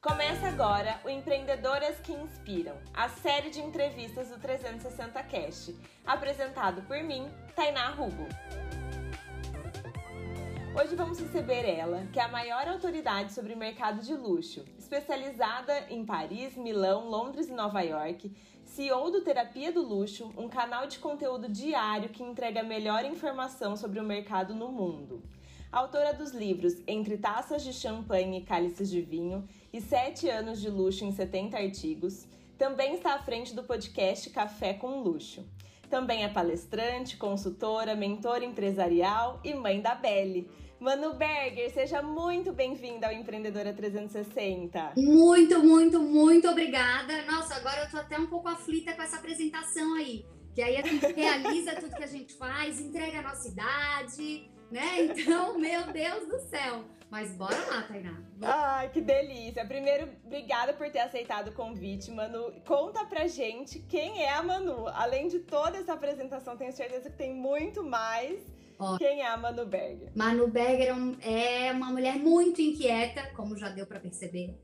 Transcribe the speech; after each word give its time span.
Começa 0.00 0.46
agora 0.46 1.00
o 1.04 1.10
Empreendedoras 1.10 1.98
que 1.98 2.12
Inspiram, 2.12 2.76
a 2.94 3.08
série 3.08 3.50
de 3.50 3.60
entrevistas 3.60 4.28
do 4.28 4.38
360 4.38 5.20
Cast, 5.24 5.74
apresentado 6.06 6.82
por 6.82 7.02
mim, 7.02 7.28
Tainá 7.56 7.88
Rugo. 7.90 8.28
Hoje 10.80 10.94
vamos 10.94 11.18
receber 11.18 11.68
ela, 11.68 12.06
que 12.12 12.20
é 12.20 12.22
a 12.22 12.28
maior 12.28 12.68
autoridade 12.68 13.32
sobre 13.32 13.54
o 13.54 13.56
mercado 13.56 14.00
de 14.00 14.14
luxo, 14.14 14.64
especializada 14.78 15.86
em 15.90 16.06
Paris, 16.06 16.56
Milão, 16.56 17.08
Londres 17.08 17.48
e 17.48 17.52
Nova 17.52 17.80
York, 17.80 18.32
CEO 18.64 19.10
do 19.10 19.22
Terapia 19.22 19.72
do 19.72 19.82
Luxo, 19.82 20.32
um 20.36 20.48
canal 20.48 20.86
de 20.86 21.00
conteúdo 21.00 21.48
diário 21.48 22.10
que 22.10 22.22
entrega 22.22 22.60
a 22.60 22.64
melhor 22.64 23.04
informação 23.04 23.74
sobre 23.74 23.98
o 23.98 24.04
mercado 24.04 24.54
no 24.54 24.68
mundo. 24.68 25.20
Autora 25.70 26.14
dos 26.14 26.32
livros 26.32 26.76
Entre 26.86 27.18
Taças 27.18 27.62
de 27.62 27.74
Champanhe 27.74 28.38
e 28.38 28.42
Cálices 28.42 28.88
de 28.88 29.02
Vinho 29.02 29.46
e 29.70 29.82
Sete 29.82 30.26
Anos 30.26 30.62
de 30.62 30.70
Luxo 30.70 31.04
em 31.04 31.12
70 31.12 31.58
Artigos, 31.58 32.26
também 32.56 32.94
está 32.94 33.14
à 33.14 33.18
frente 33.18 33.54
do 33.54 33.62
podcast 33.62 34.30
Café 34.30 34.72
com 34.72 35.02
Luxo. 35.02 35.44
Também 35.90 36.24
é 36.24 36.28
palestrante, 36.28 37.18
consultora, 37.18 37.94
mentora 37.94 38.46
empresarial 38.46 39.40
e 39.44 39.52
mãe 39.52 39.82
da 39.82 39.94
Belle. 39.94 40.50
Manu 40.80 41.14
Berger, 41.14 41.70
seja 41.70 42.00
muito 42.00 42.50
bem-vinda 42.50 43.06
ao 43.06 43.12
Empreendedora 43.12 43.74
360. 43.74 44.94
Muito, 44.96 45.62
muito, 45.62 46.00
muito 46.00 46.48
obrigada. 46.48 47.26
Nossa, 47.26 47.56
agora 47.56 47.82
eu 47.82 47.90
tô 47.90 47.98
até 47.98 48.18
um 48.18 48.26
pouco 48.26 48.48
aflita 48.48 48.94
com 48.94 49.02
essa 49.02 49.16
apresentação 49.16 49.94
aí. 49.96 50.24
Que 50.54 50.62
aí 50.62 50.76
a 50.76 50.82
gente 50.82 51.06
realiza 51.12 51.74
tudo 51.74 51.94
que 51.94 52.04
a 52.04 52.08
gente 52.08 52.32
faz, 52.34 52.80
entrega 52.80 53.18
a 53.18 53.22
nossa 53.22 53.48
idade, 53.48 54.48
né? 54.70 55.02
Então, 55.18 55.58
meu 55.58 55.92
Deus 55.92 56.28
do 56.28 56.38
céu. 56.48 56.84
Mas 57.10 57.32
bora 57.32 57.56
lá, 57.66 57.82
Tainá. 57.82 58.22
Ai, 58.42 58.90
que 58.90 59.00
delícia. 59.00 59.64
Primeiro, 59.64 60.10
obrigada 60.26 60.74
por 60.74 60.90
ter 60.90 61.00
aceitado 61.00 61.48
o 61.48 61.52
convite, 61.52 62.10
Manu. 62.10 62.52
Conta 62.66 63.04
pra 63.06 63.26
gente 63.26 63.78
quem 63.78 64.22
é 64.22 64.30
a 64.30 64.42
Manu. 64.42 64.86
Além 64.88 65.26
de 65.28 65.38
toda 65.38 65.78
essa 65.78 65.94
apresentação, 65.94 66.56
tenho 66.56 66.72
certeza 66.72 67.08
que 67.08 67.16
tem 67.16 67.34
muito 67.34 67.82
mais. 67.82 68.38
Ó, 68.78 68.98
quem 68.98 69.22
é 69.22 69.26
a 69.26 69.36
Manu 69.38 69.64
Berger? 69.64 70.12
Manu 70.14 70.48
Berger 70.48 70.94
é 71.22 71.72
uma 71.72 71.90
mulher 71.90 72.16
muito 72.16 72.60
inquieta, 72.60 73.30
como 73.34 73.56
já 73.56 73.70
deu 73.70 73.86
para 73.86 73.98
perceber. 73.98 74.54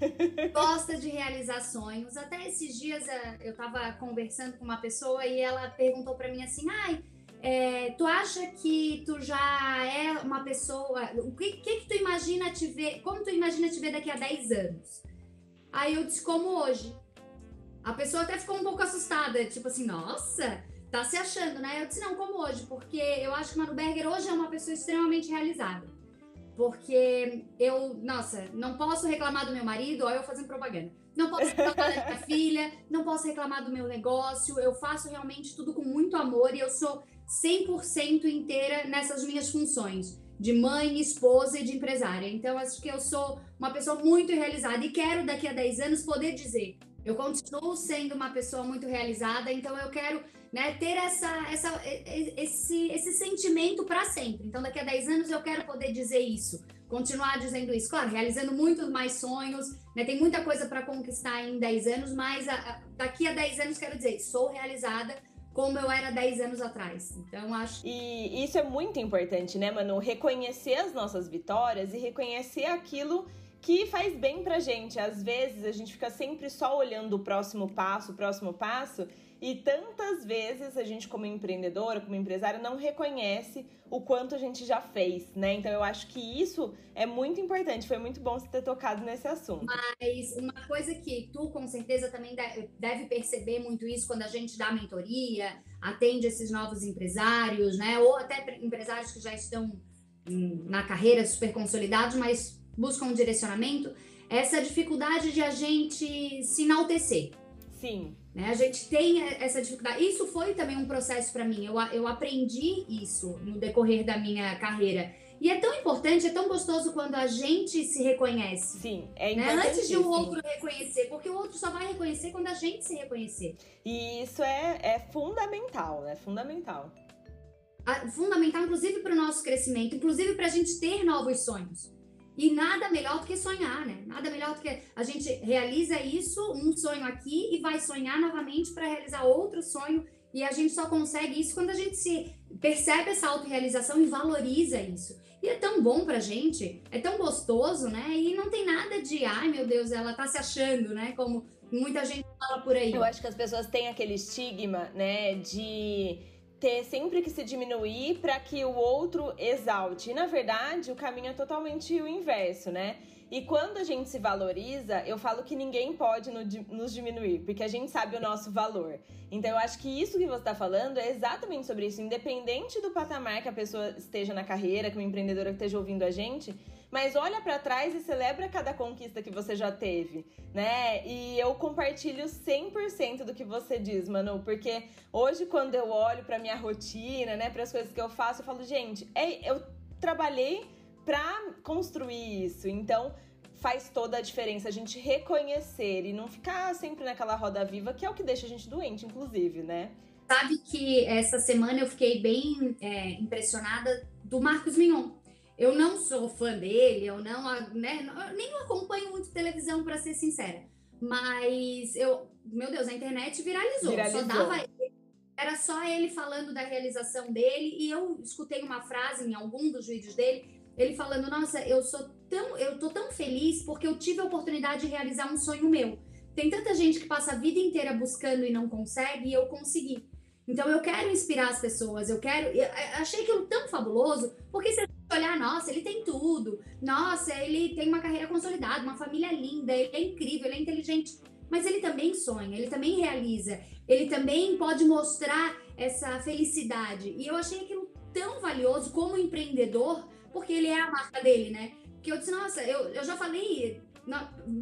Gosta 0.52 0.96
de 0.96 1.08
realizar 1.08 1.60
sonhos. 1.60 2.16
Até 2.16 2.48
esses 2.48 2.78
dias 2.78 3.06
eh, 3.06 3.38
eu 3.40 3.54
tava 3.54 3.92
conversando 3.92 4.58
com 4.58 4.64
uma 4.64 4.78
pessoa 4.78 5.24
e 5.24 5.40
ela 5.40 5.70
perguntou 5.70 6.16
para 6.16 6.28
mim 6.28 6.42
assim: 6.42 6.68
ai. 6.68 7.02
É, 7.46 7.90
tu 7.90 8.06
acha 8.06 8.46
que 8.46 9.02
tu 9.04 9.20
já 9.20 9.84
é 9.84 10.12
uma 10.20 10.42
pessoa. 10.42 11.10
O 11.16 11.36
que, 11.36 11.58
que, 11.58 11.80
que 11.80 11.86
tu 11.86 11.94
imagina 11.94 12.50
te 12.50 12.66
ver? 12.68 13.02
Como 13.02 13.22
tu 13.22 13.28
imagina 13.28 13.68
te 13.68 13.78
ver 13.80 13.92
daqui 13.92 14.10
a 14.10 14.16
10 14.16 14.50
anos? 14.50 15.02
Aí 15.70 15.94
eu 15.94 16.06
disse, 16.06 16.22
como 16.22 16.48
hoje. 16.62 16.96
A 17.82 17.92
pessoa 17.92 18.22
até 18.22 18.38
ficou 18.38 18.56
um 18.56 18.62
pouco 18.62 18.82
assustada, 18.82 19.44
tipo 19.44 19.68
assim, 19.68 19.84
nossa, 19.84 20.64
tá 20.90 21.04
se 21.04 21.18
achando, 21.18 21.60
né? 21.60 21.82
Eu 21.82 21.86
disse, 21.86 22.00
não, 22.00 22.14
como 22.14 22.40
hoje, 22.42 22.64
porque 22.64 22.96
eu 22.96 23.34
acho 23.34 23.52
que 23.52 23.58
Manu 23.58 23.74
Berger 23.74 24.08
hoje 24.08 24.26
é 24.26 24.32
uma 24.32 24.48
pessoa 24.48 24.72
extremamente 24.72 25.28
realizada. 25.28 25.86
Porque 26.56 27.44
eu, 27.58 27.92
nossa, 28.02 28.48
não 28.54 28.78
posso 28.78 29.06
reclamar 29.06 29.44
do 29.44 29.52
meu 29.52 29.66
marido, 29.66 30.06
olha 30.06 30.14
eu 30.16 30.22
fazendo 30.22 30.46
propaganda. 30.46 30.90
Não 31.14 31.28
posso 31.28 31.44
reclamar 31.44 31.76
da 31.76 32.04
minha 32.06 32.18
filha, 32.24 32.72
não 32.88 33.04
posso 33.04 33.26
reclamar 33.26 33.62
do 33.62 33.70
meu 33.70 33.86
negócio. 33.86 34.58
Eu 34.58 34.74
faço 34.74 35.10
realmente 35.10 35.54
tudo 35.54 35.74
com 35.74 35.82
muito 35.82 36.16
amor 36.16 36.54
e 36.54 36.60
eu 36.60 36.70
sou 36.70 37.02
100% 37.28 38.24
inteira 38.24 38.86
nessas 38.88 39.24
minhas 39.24 39.50
funções 39.50 40.18
de 40.38 40.52
mãe, 40.52 41.00
esposa 41.00 41.58
e 41.58 41.64
de 41.64 41.76
empresária. 41.76 42.28
Então, 42.28 42.58
acho 42.58 42.80
que 42.80 42.88
eu 42.88 43.00
sou 43.00 43.40
uma 43.58 43.70
pessoa 43.70 44.02
muito 44.02 44.32
realizada 44.32 44.84
e 44.84 44.90
quero 44.90 45.24
daqui 45.24 45.46
a 45.46 45.52
10 45.52 45.80
anos 45.80 46.02
poder 46.02 46.32
dizer: 46.32 46.76
eu 47.04 47.14
continuo 47.14 47.76
sendo 47.76 48.14
uma 48.14 48.30
pessoa 48.30 48.64
muito 48.64 48.86
realizada, 48.86 49.52
então 49.52 49.76
eu 49.78 49.90
quero 49.90 50.22
né, 50.52 50.74
ter 50.74 50.96
essa, 50.96 51.28
essa, 51.50 51.82
esse, 52.36 52.88
esse 52.88 53.12
sentimento 53.12 53.84
para 53.84 54.04
sempre. 54.04 54.46
Então, 54.46 54.62
daqui 54.62 54.78
a 54.78 54.84
10 54.84 55.08
anos 55.08 55.30
eu 55.30 55.42
quero 55.42 55.66
poder 55.66 55.92
dizer 55.92 56.20
isso, 56.20 56.64
continuar 56.88 57.38
dizendo 57.38 57.74
isso. 57.74 57.90
Claro, 57.90 58.10
realizando 58.10 58.52
muitos 58.52 58.88
mais 58.88 59.14
sonhos, 59.14 59.66
né, 59.96 60.04
tem 60.04 60.18
muita 60.18 60.42
coisa 60.42 60.66
para 60.66 60.82
conquistar 60.82 61.42
em 61.42 61.58
10 61.58 61.86
anos, 61.88 62.14
mas 62.14 62.48
a, 62.48 62.54
a, 62.54 62.82
daqui 62.96 63.26
a 63.26 63.32
10 63.32 63.60
anos 63.60 63.78
quero 63.78 63.96
dizer: 63.96 64.18
sou 64.20 64.50
realizada 64.50 65.14
como 65.54 65.78
eu 65.78 65.90
era 65.90 66.10
10 66.10 66.40
anos 66.40 66.60
atrás. 66.60 67.16
Então, 67.16 67.54
acho. 67.54 67.86
E 67.86 68.44
isso 68.44 68.58
é 68.58 68.62
muito 68.64 68.98
importante, 68.98 69.56
né, 69.56 69.70
Manu? 69.70 69.98
Reconhecer 69.98 70.74
as 70.74 70.92
nossas 70.92 71.28
vitórias 71.28 71.94
e 71.94 71.98
reconhecer 71.98 72.66
aquilo 72.66 73.26
que 73.60 73.86
faz 73.86 74.14
bem 74.14 74.42
pra 74.42 74.58
gente. 74.58 74.98
Às 74.98 75.22
vezes 75.22 75.64
a 75.64 75.70
gente 75.70 75.92
fica 75.92 76.10
sempre 76.10 76.50
só 76.50 76.76
olhando 76.76 77.14
o 77.14 77.20
próximo 77.20 77.70
passo, 77.70 78.12
o 78.12 78.14
próximo 78.14 78.52
passo, 78.52 79.06
e 79.44 79.56
tantas 79.56 80.24
vezes 80.24 80.74
a 80.74 80.84
gente, 80.84 81.06
como 81.06 81.26
empreendedora, 81.26 82.00
como 82.00 82.14
empresária, 82.14 82.58
não 82.58 82.78
reconhece 82.78 83.66
o 83.90 84.00
quanto 84.00 84.34
a 84.34 84.38
gente 84.38 84.64
já 84.64 84.80
fez, 84.80 85.34
né? 85.36 85.52
Então 85.52 85.70
eu 85.70 85.82
acho 85.82 86.06
que 86.06 86.18
isso 86.18 86.72
é 86.94 87.04
muito 87.04 87.42
importante. 87.42 87.86
Foi 87.86 87.98
muito 87.98 88.20
bom 88.20 88.38
você 88.38 88.48
ter 88.48 88.62
tocado 88.62 89.04
nesse 89.04 89.28
assunto. 89.28 89.66
Mas 89.66 90.34
uma 90.38 90.66
coisa 90.66 90.94
que 90.94 91.28
tu, 91.30 91.50
com 91.50 91.68
certeza, 91.68 92.10
também 92.10 92.34
deve 92.78 93.04
perceber 93.04 93.58
muito 93.58 93.86
isso 93.86 94.06
quando 94.06 94.22
a 94.22 94.28
gente 94.28 94.56
dá 94.56 94.72
mentoria, 94.72 95.62
atende 95.78 96.26
esses 96.26 96.50
novos 96.50 96.82
empresários, 96.82 97.76
né? 97.76 97.98
Ou 97.98 98.16
até 98.16 98.58
empresários 98.62 99.12
que 99.12 99.20
já 99.20 99.34
estão 99.34 99.78
na 100.26 100.84
carreira 100.84 101.26
super 101.26 101.52
consolidados, 101.52 102.16
mas 102.16 102.58
buscam 102.78 103.08
um 103.08 103.12
direcionamento, 103.12 103.94
essa 104.30 104.62
dificuldade 104.62 105.32
de 105.32 105.42
a 105.42 105.50
gente 105.50 106.42
se 106.42 106.62
enaltecer. 106.62 107.32
Sim. 107.78 108.16
Né? 108.34 108.48
A 108.50 108.54
gente 108.54 108.88
tem 108.88 109.22
essa 109.22 109.62
dificuldade. 109.62 110.04
Isso 110.04 110.26
foi 110.26 110.54
também 110.54 110.76
um 110.76 110.86
processo 110.86 111.32
para 111.32 111.44
mim. 111.44 111.64
Eu, 111.64 111.78
eu 111.92 112.08
aprendi 112.08 112.84
isso 112.88 113.38
no 113.42 113.58
decorrer 113.58 114.04
da 114.04 114.18
minha 114.18 114.56
carreira. 114.56 115.14
E 115.40 115.50
é 115.50 115.60
tão 115.60 115.74
importante, 115.74 116.26
é 116.26 116.30
tão 116.30 116.48
gostoso 116.48 116.92
quando 116.92 117.14
a 117.14 117.26
gente 117.26 117.84
se 117.84 118.02
reconhece. 118.02 118.78
Sim, 118.78 119.08
é 119.14 119.34
né? 119.34 119.52
Antes 119.52 119.88
de 119.88 119.96
o 119.96 120.06
um 120.06 120.08
outro 120.08 120.40
reconhecer, 120.42 121.06
porque 121.06 121.28
o 121.28 121.36
outro 121.36 121.58
só 121.58 121.70
vai 121.70 121.86
reconhecer 121.88 122.30
quando 122.30 122.46
a 122.48 122.54
gente 122.54 122.84
se 122.84 122.94
reconhecer. 122.94 123.56
E 123.84 124.22
isso 124.22 124.42
é, 124.42 124.78
é 124.82 124.98
fundamental, 125.12 126.02
né? 126.02 126.16
Fundamental. 126.16 126.90
fundamental, 128.14 128.62
inclusive, 128.62 129.00
para 129.00 129.12
o 129.12 129.16
nosso 129.16 129.42
crescimento, 129.42 129.94
inclusive 129.96 130.34
para 130.34 130.46
a 130.46 130.50
gente 130.50 130.80
ter 130.80 131.04
novos 131.04 131.44
sonhos. 131.44 131.93
E 132.36 132.50
nada 132.50 132.88
melhor 132.90 133.20
do 133.20 133.26
que 133.26 133.36
sonhar, 133.36 133.86
né? 133.86 134.02
Nada 134.06 134.28
melhor 134.30 134.54
do 134.54 134.60
que 134.60 134.82
a 134.94 135.02
gente 135.02 135.32
realiza 135.34 136.00
isso, 136.00 136.40
um 136.52 136.76
sonho 136.76 137.04
aqui, 137.04 137.54
e 137.54 137.60
vai 137.60 137.80
sonhar 137.80 138.20
novamente 138.20 138.72
para 138.72 138.86
realizar 138.86 139.22
outro 139.24 139.62
sonho. 139.62 140.04
E 140.32 140.42
a 140.42 140.50
gente 140.50 140.74
só 140.74 140.86
consegue 140.86 141.40
isso 141.40 141.54
quando 141.54 141.70
a 141.70 141.74
gente 141.74 141.96
se 141.96 142.34
percebe 142.60 143.10
essa 143.10 143.28
autorrealização 143.28 144.02
e 144.02 144.06
valoriza 144.06 144.80
isso. 144.80 145.16
E 145.40 145.48
é 145.48 145.54
tão 145.54 145.82
bom 145.82 146.04
pra 146.04 146.18
gente, 146.18 146.82
é 146.90 146.98
tão 146.98 147.18
gostoso, 147.18 147.88
né? 147.88 148.06
E 148.10 148.34
não 148.34 148.50
tem 148.50 148.64
nada 148.64 149.00
de, 149.00 149.24
ai 149.24 149.48
meu 149.48 149.66
Deus, 149.66 149.92
ela 149.92 150.14
tá 150.14 150.26
se 150.26 150.38
achando, 150.38 150.94
né? 150.94 151.12
Como 151.14 151.46
muita 151.70 152.04
gente 152.04 152.26
fala 152.38 152.62
por 152.62 152.74
aí. 152.74 152.92
Eu 152.92 153.04
acho 153.04 153.20
que 153.20 153.26
as 153.26 153.34
pessoas 153.34 153.66
têm 153.66 153.88
aquele 153.88 154.14
estigma, 154.14 154.90
né, 154.94 155.34
de 155.34 156.18
ter 156.64 156.82
sempre 156.84 157.20
que 157.20 157.28
se 157.28 157.44
diminuir 157.44 158.20
para 158.20 158.40
que 158.40 158.64
o 158.64 158.74
outro 158.74 159.34
exalte. 159.36 160.12
E 160.12 160.14
na 160.14 160.24
verdade, 160.24 160.90
o 160.90 160.94
caminho 160.94 161.28
é 161.28 161.34
totalmente 161.34 162.00
o 162.00 162.08
inverso, 162.08 162.70
né? 162.70 162.96
E 163.30 163.42
quando 163.42 163.76
a 163.76 163.84
gente 163.84 164.08
se 164.08 164.18
valoriza, 164.18 165.02
eu 165.06 165.18
falo 165.18 165.42
que 165.42 165.54
ninguém 165.54 165.92
pode 165.92 166.30
nos 166.30 166.94
diminuir, 166.94 167.40
porque 167.40 167.62
a 167.62 167.68
gente 167.68 167.90
sabe 167.90 168.16
o 168.16 168.20
nosso 168.20 168.50
valor. 168.50 168.98
Então 169.30 169.50
eu 169.50 169.58
acho 169.58 169.78
que 169.78 169.90
isso 170.00 170.16
que 170.16 170.26
você 170.26 170.38
está 170.38 170.54
falando 170.54 170.96
é 170.96 171.10
exatamente 171.10 171.66
sobre 171.66 171.84
isso, 171.84 172.00
independente 172.00 172.80
do 172.80 172.90
patamar 172.92 173.42
que 173.42 173.48
a 173.50 173.52
pessoa 173.52 173.90
esteja 173.98 174.32
na 174.32 174.42
carreira, 174.42 174.90
que 174.90 174.96
uma 174.96 175.02
empreendedora 175.02 175.50
esteja 175.50 175.76
ouvindo 175.76 176.02
a 176.02 176.10
gente, 176.10 176.54
mas 176.94 177.16
olha 177.16 177.40
para 177.40 177.58
trás 177.58 177.92
e 177.92 177.98
celebra 177.98 178.48
cada 178.48 178.72
conquista 178.72 179.20
que 179.20 179.28
você 179.28 179.56
já 179.56 179.72
teve, 179.72 180.24
né? 180.54 181.04
E 181.04 181.36
eu 181.40 181.52
compartilho 181.56 182.26
100% 182.26 183.24
do 183.24 183.34
que 183.34 183.42
você 183.42 183.80
diz, 183.80 184.08
Manu, 184.08 184.44
porque 184.44 184.84
hoje 185.12 185.44
quando 185.44 185.74
eu 185.74 185.90
olho 185.90 186.22
para 186.24 186.38
minha 186.38 186.54
rotina, 186.54 187.34
né, 187.34 187.50
para 187.50 187.64
as 187.64 187.72
coisas 187.72 187.92
que 187.92 188.00
eu 188.00 188.08
faço, 188.08 188.42
eu 188.42 188.44
falo, 188.44 188.62
gente, 188.62 189.10
é, 189.12 189.50
eu 189.50 189.60
trabalhei 190.00 190.70
para 191.04 191.54
construir 191.64 192.44
isso. 192.44 192.68
Então, 192.68 193.12
faz 193.56 193.90
toda 193.92 194.18
a 194.18 194.20
diferença 194.20 194.68
a 194.68 194.70
gente 194.70 194.96
reconhecer 195.00 196.06
e 196.06 196.12
não 196.12 196.28
ficar 196.28 196.72
sempre 196.76 197.04
naquela 197.04 197.34
roda 197.34 197.64
viva, 197.64 197.92
que 197.92 198.06
é 198.06 198.08
o 198.08 198.14
que 198.14 198.22
deixa 198.22 198.46
a 198.46 198.48
gente 198.48 198.68
doente, 198.68 199.04
inclusive, 199.04 199.64
né? 199.64 199.90
Sabe 200.28 200.58
que 200.58 201.04
essa 201.06 201.40
semana 201.40 201.80
eu 201.80 201.88
fiquei 201.88 202.22
bem 202.22 202.76
é, 202.80 203.10
impressionada 203.14 204.06
do 204.22 204.40
Marcos 204.40 204.78
Mignon. 204.78 205.23
Eu 205.56 205.74
não 205.74 205.96
sou 205.96 206.28
fã 206.28 206.58
dele, 206.58 207.06
eu 207.06 207.18
não, 207.18 207.72
né, 207.72 208.06
nem 208.36 208.54
acompanho 208.62 209.10
muito 209.10 209.30
televisão, 209.30 209.84
para 209.84 209.98
ser 209.98 210.14
sincera. 210.14 210.64
Mas 211.00 211.94
eu, 211.94 212.28
meu 212.44 212.70
Deus, 212.70 212.88
a 212.88 212.92
internet 212.92 213.42
viralizou. 213.42 213.90
viralizou. 213.90 214.20
Só 214.20 214.26
dava 214.26 214.64
era 215.36 215.56
só 215.56 215.84
ele 215.84 216.10
falando 216.10 216.54
da 216.54 216.60
realização 216.60 217.32
dele 217.32 217.76
e 217.78 217.90
eu 217.90 218.20
escutei 218.22 218.62
uma 218.62 218.82
frase 218.82 219.28
em 219.28 219.34
algum 219.34 219.70
dos 219.70 219.88
vídeos 219.88 220.14
dele 220.14 220.62
ele 220.76 220.94
falando: 220.94 221.30
Nossa, 221.30 221.60
eu 221.66 221.82
sou 221.82 222.08
tão, 222.28 222.56
eu 222.56 222.78
tô 222.78 222.90
tão 222.90 223.10
feliz 223.12 223.62
porque 223.62 223.86
eu 223.86 223.98
tive 223.98 224.20
a 224.20 224.24
oportunidade 224.24 224.82
de 224.82 224.92
realizar 224.92 225.32
um 225.32 225.36
sonho 225.36 225.68
meu. 225.68 225.98
Tem 226.34 226.50
tanta 226.50 226.74
gente 226.74 226.98
que 226.98 227.06
passa 227.06 227.32
a 227.32 227.36
vida 227.36 227.58
inteira 227.58 227.92
buscando 227.92 228.44
e 228.44 228.52
não 228.52 228.68
consegue, 228.68 229.28
e 229.28 229.32
eu 229.32 229.46
consegui. 229.46 230.08
Então 230.46 230.68
eu 230.68 230.80
quero 230.80 231.10
inspirar 231.10 231.48
as 231.48 231.60
pessoas, 231.60 232.10
eu 232.10 232.18
quero. 232.18 232.48
Eu 232.48 232.68
achei 232.94 233.22
aquilo 233.22 233.46
tão 233.46 233.68
fabuloso, 233.68 234.34
porque 234.50 234.72
você 234.72 234.86
olhar, 235.14 235.38
nossa, 235.38 235.70
ele 235.70 235.82
tem 235.82 236.04
tudo, 236.04 236.60
nossa, 236.80 237.34
ele 237.42 237.74
tem 237.74 237.88
uma 237.88 238.00
carreira 238.00 238.26
consolidada, 238.26 238.82
uma 238.82 238.96
família 238.96 239.32
linda, 239.32 239.72
ele 239.72 239.90
é 239.92 240.02
incrível, 240.02 240.46
ele 240.46 240.56
é 240.56 240.60
inteligente. 240.60 241.18
Mas 241.50 241.66
ele 241.66 241.80
também 241.80 242.14
sonha, 242.14 242.56
ele 242.56 242.68
também 242.68 243.00
realiza, 243.00 243.60
ele 243.86 244.06
também 244.08 244.56
pode 244.56 244.84
mostrar 244.84 245.56
essa 245.76 246.20
felicidade. 246.20 247.10
E 247.10 247.26
eu 247.26 247.36
achei 247.36 247.60
aquilo 247.60 247.90
tão 248.12 248.40
valioso 248.40 248.92
como 248.92 249.16
empreendedor, 249.18 250.08
porque 250.32 250.52
ele 250.52 250.68
é 250.68 250.80
a 250.80 250.90
marca 250.90 251.22
dele, 251.22 251.50
né? 251.50 251.72
Que 252.02 252.10
eu 252.10 252.18
disse, 252.18 252.30
nossa, 252.30 252.62
eu, 252.62 252.88
eu 252.88 253.04
já 253.04 253.16
falei 253.16 253.80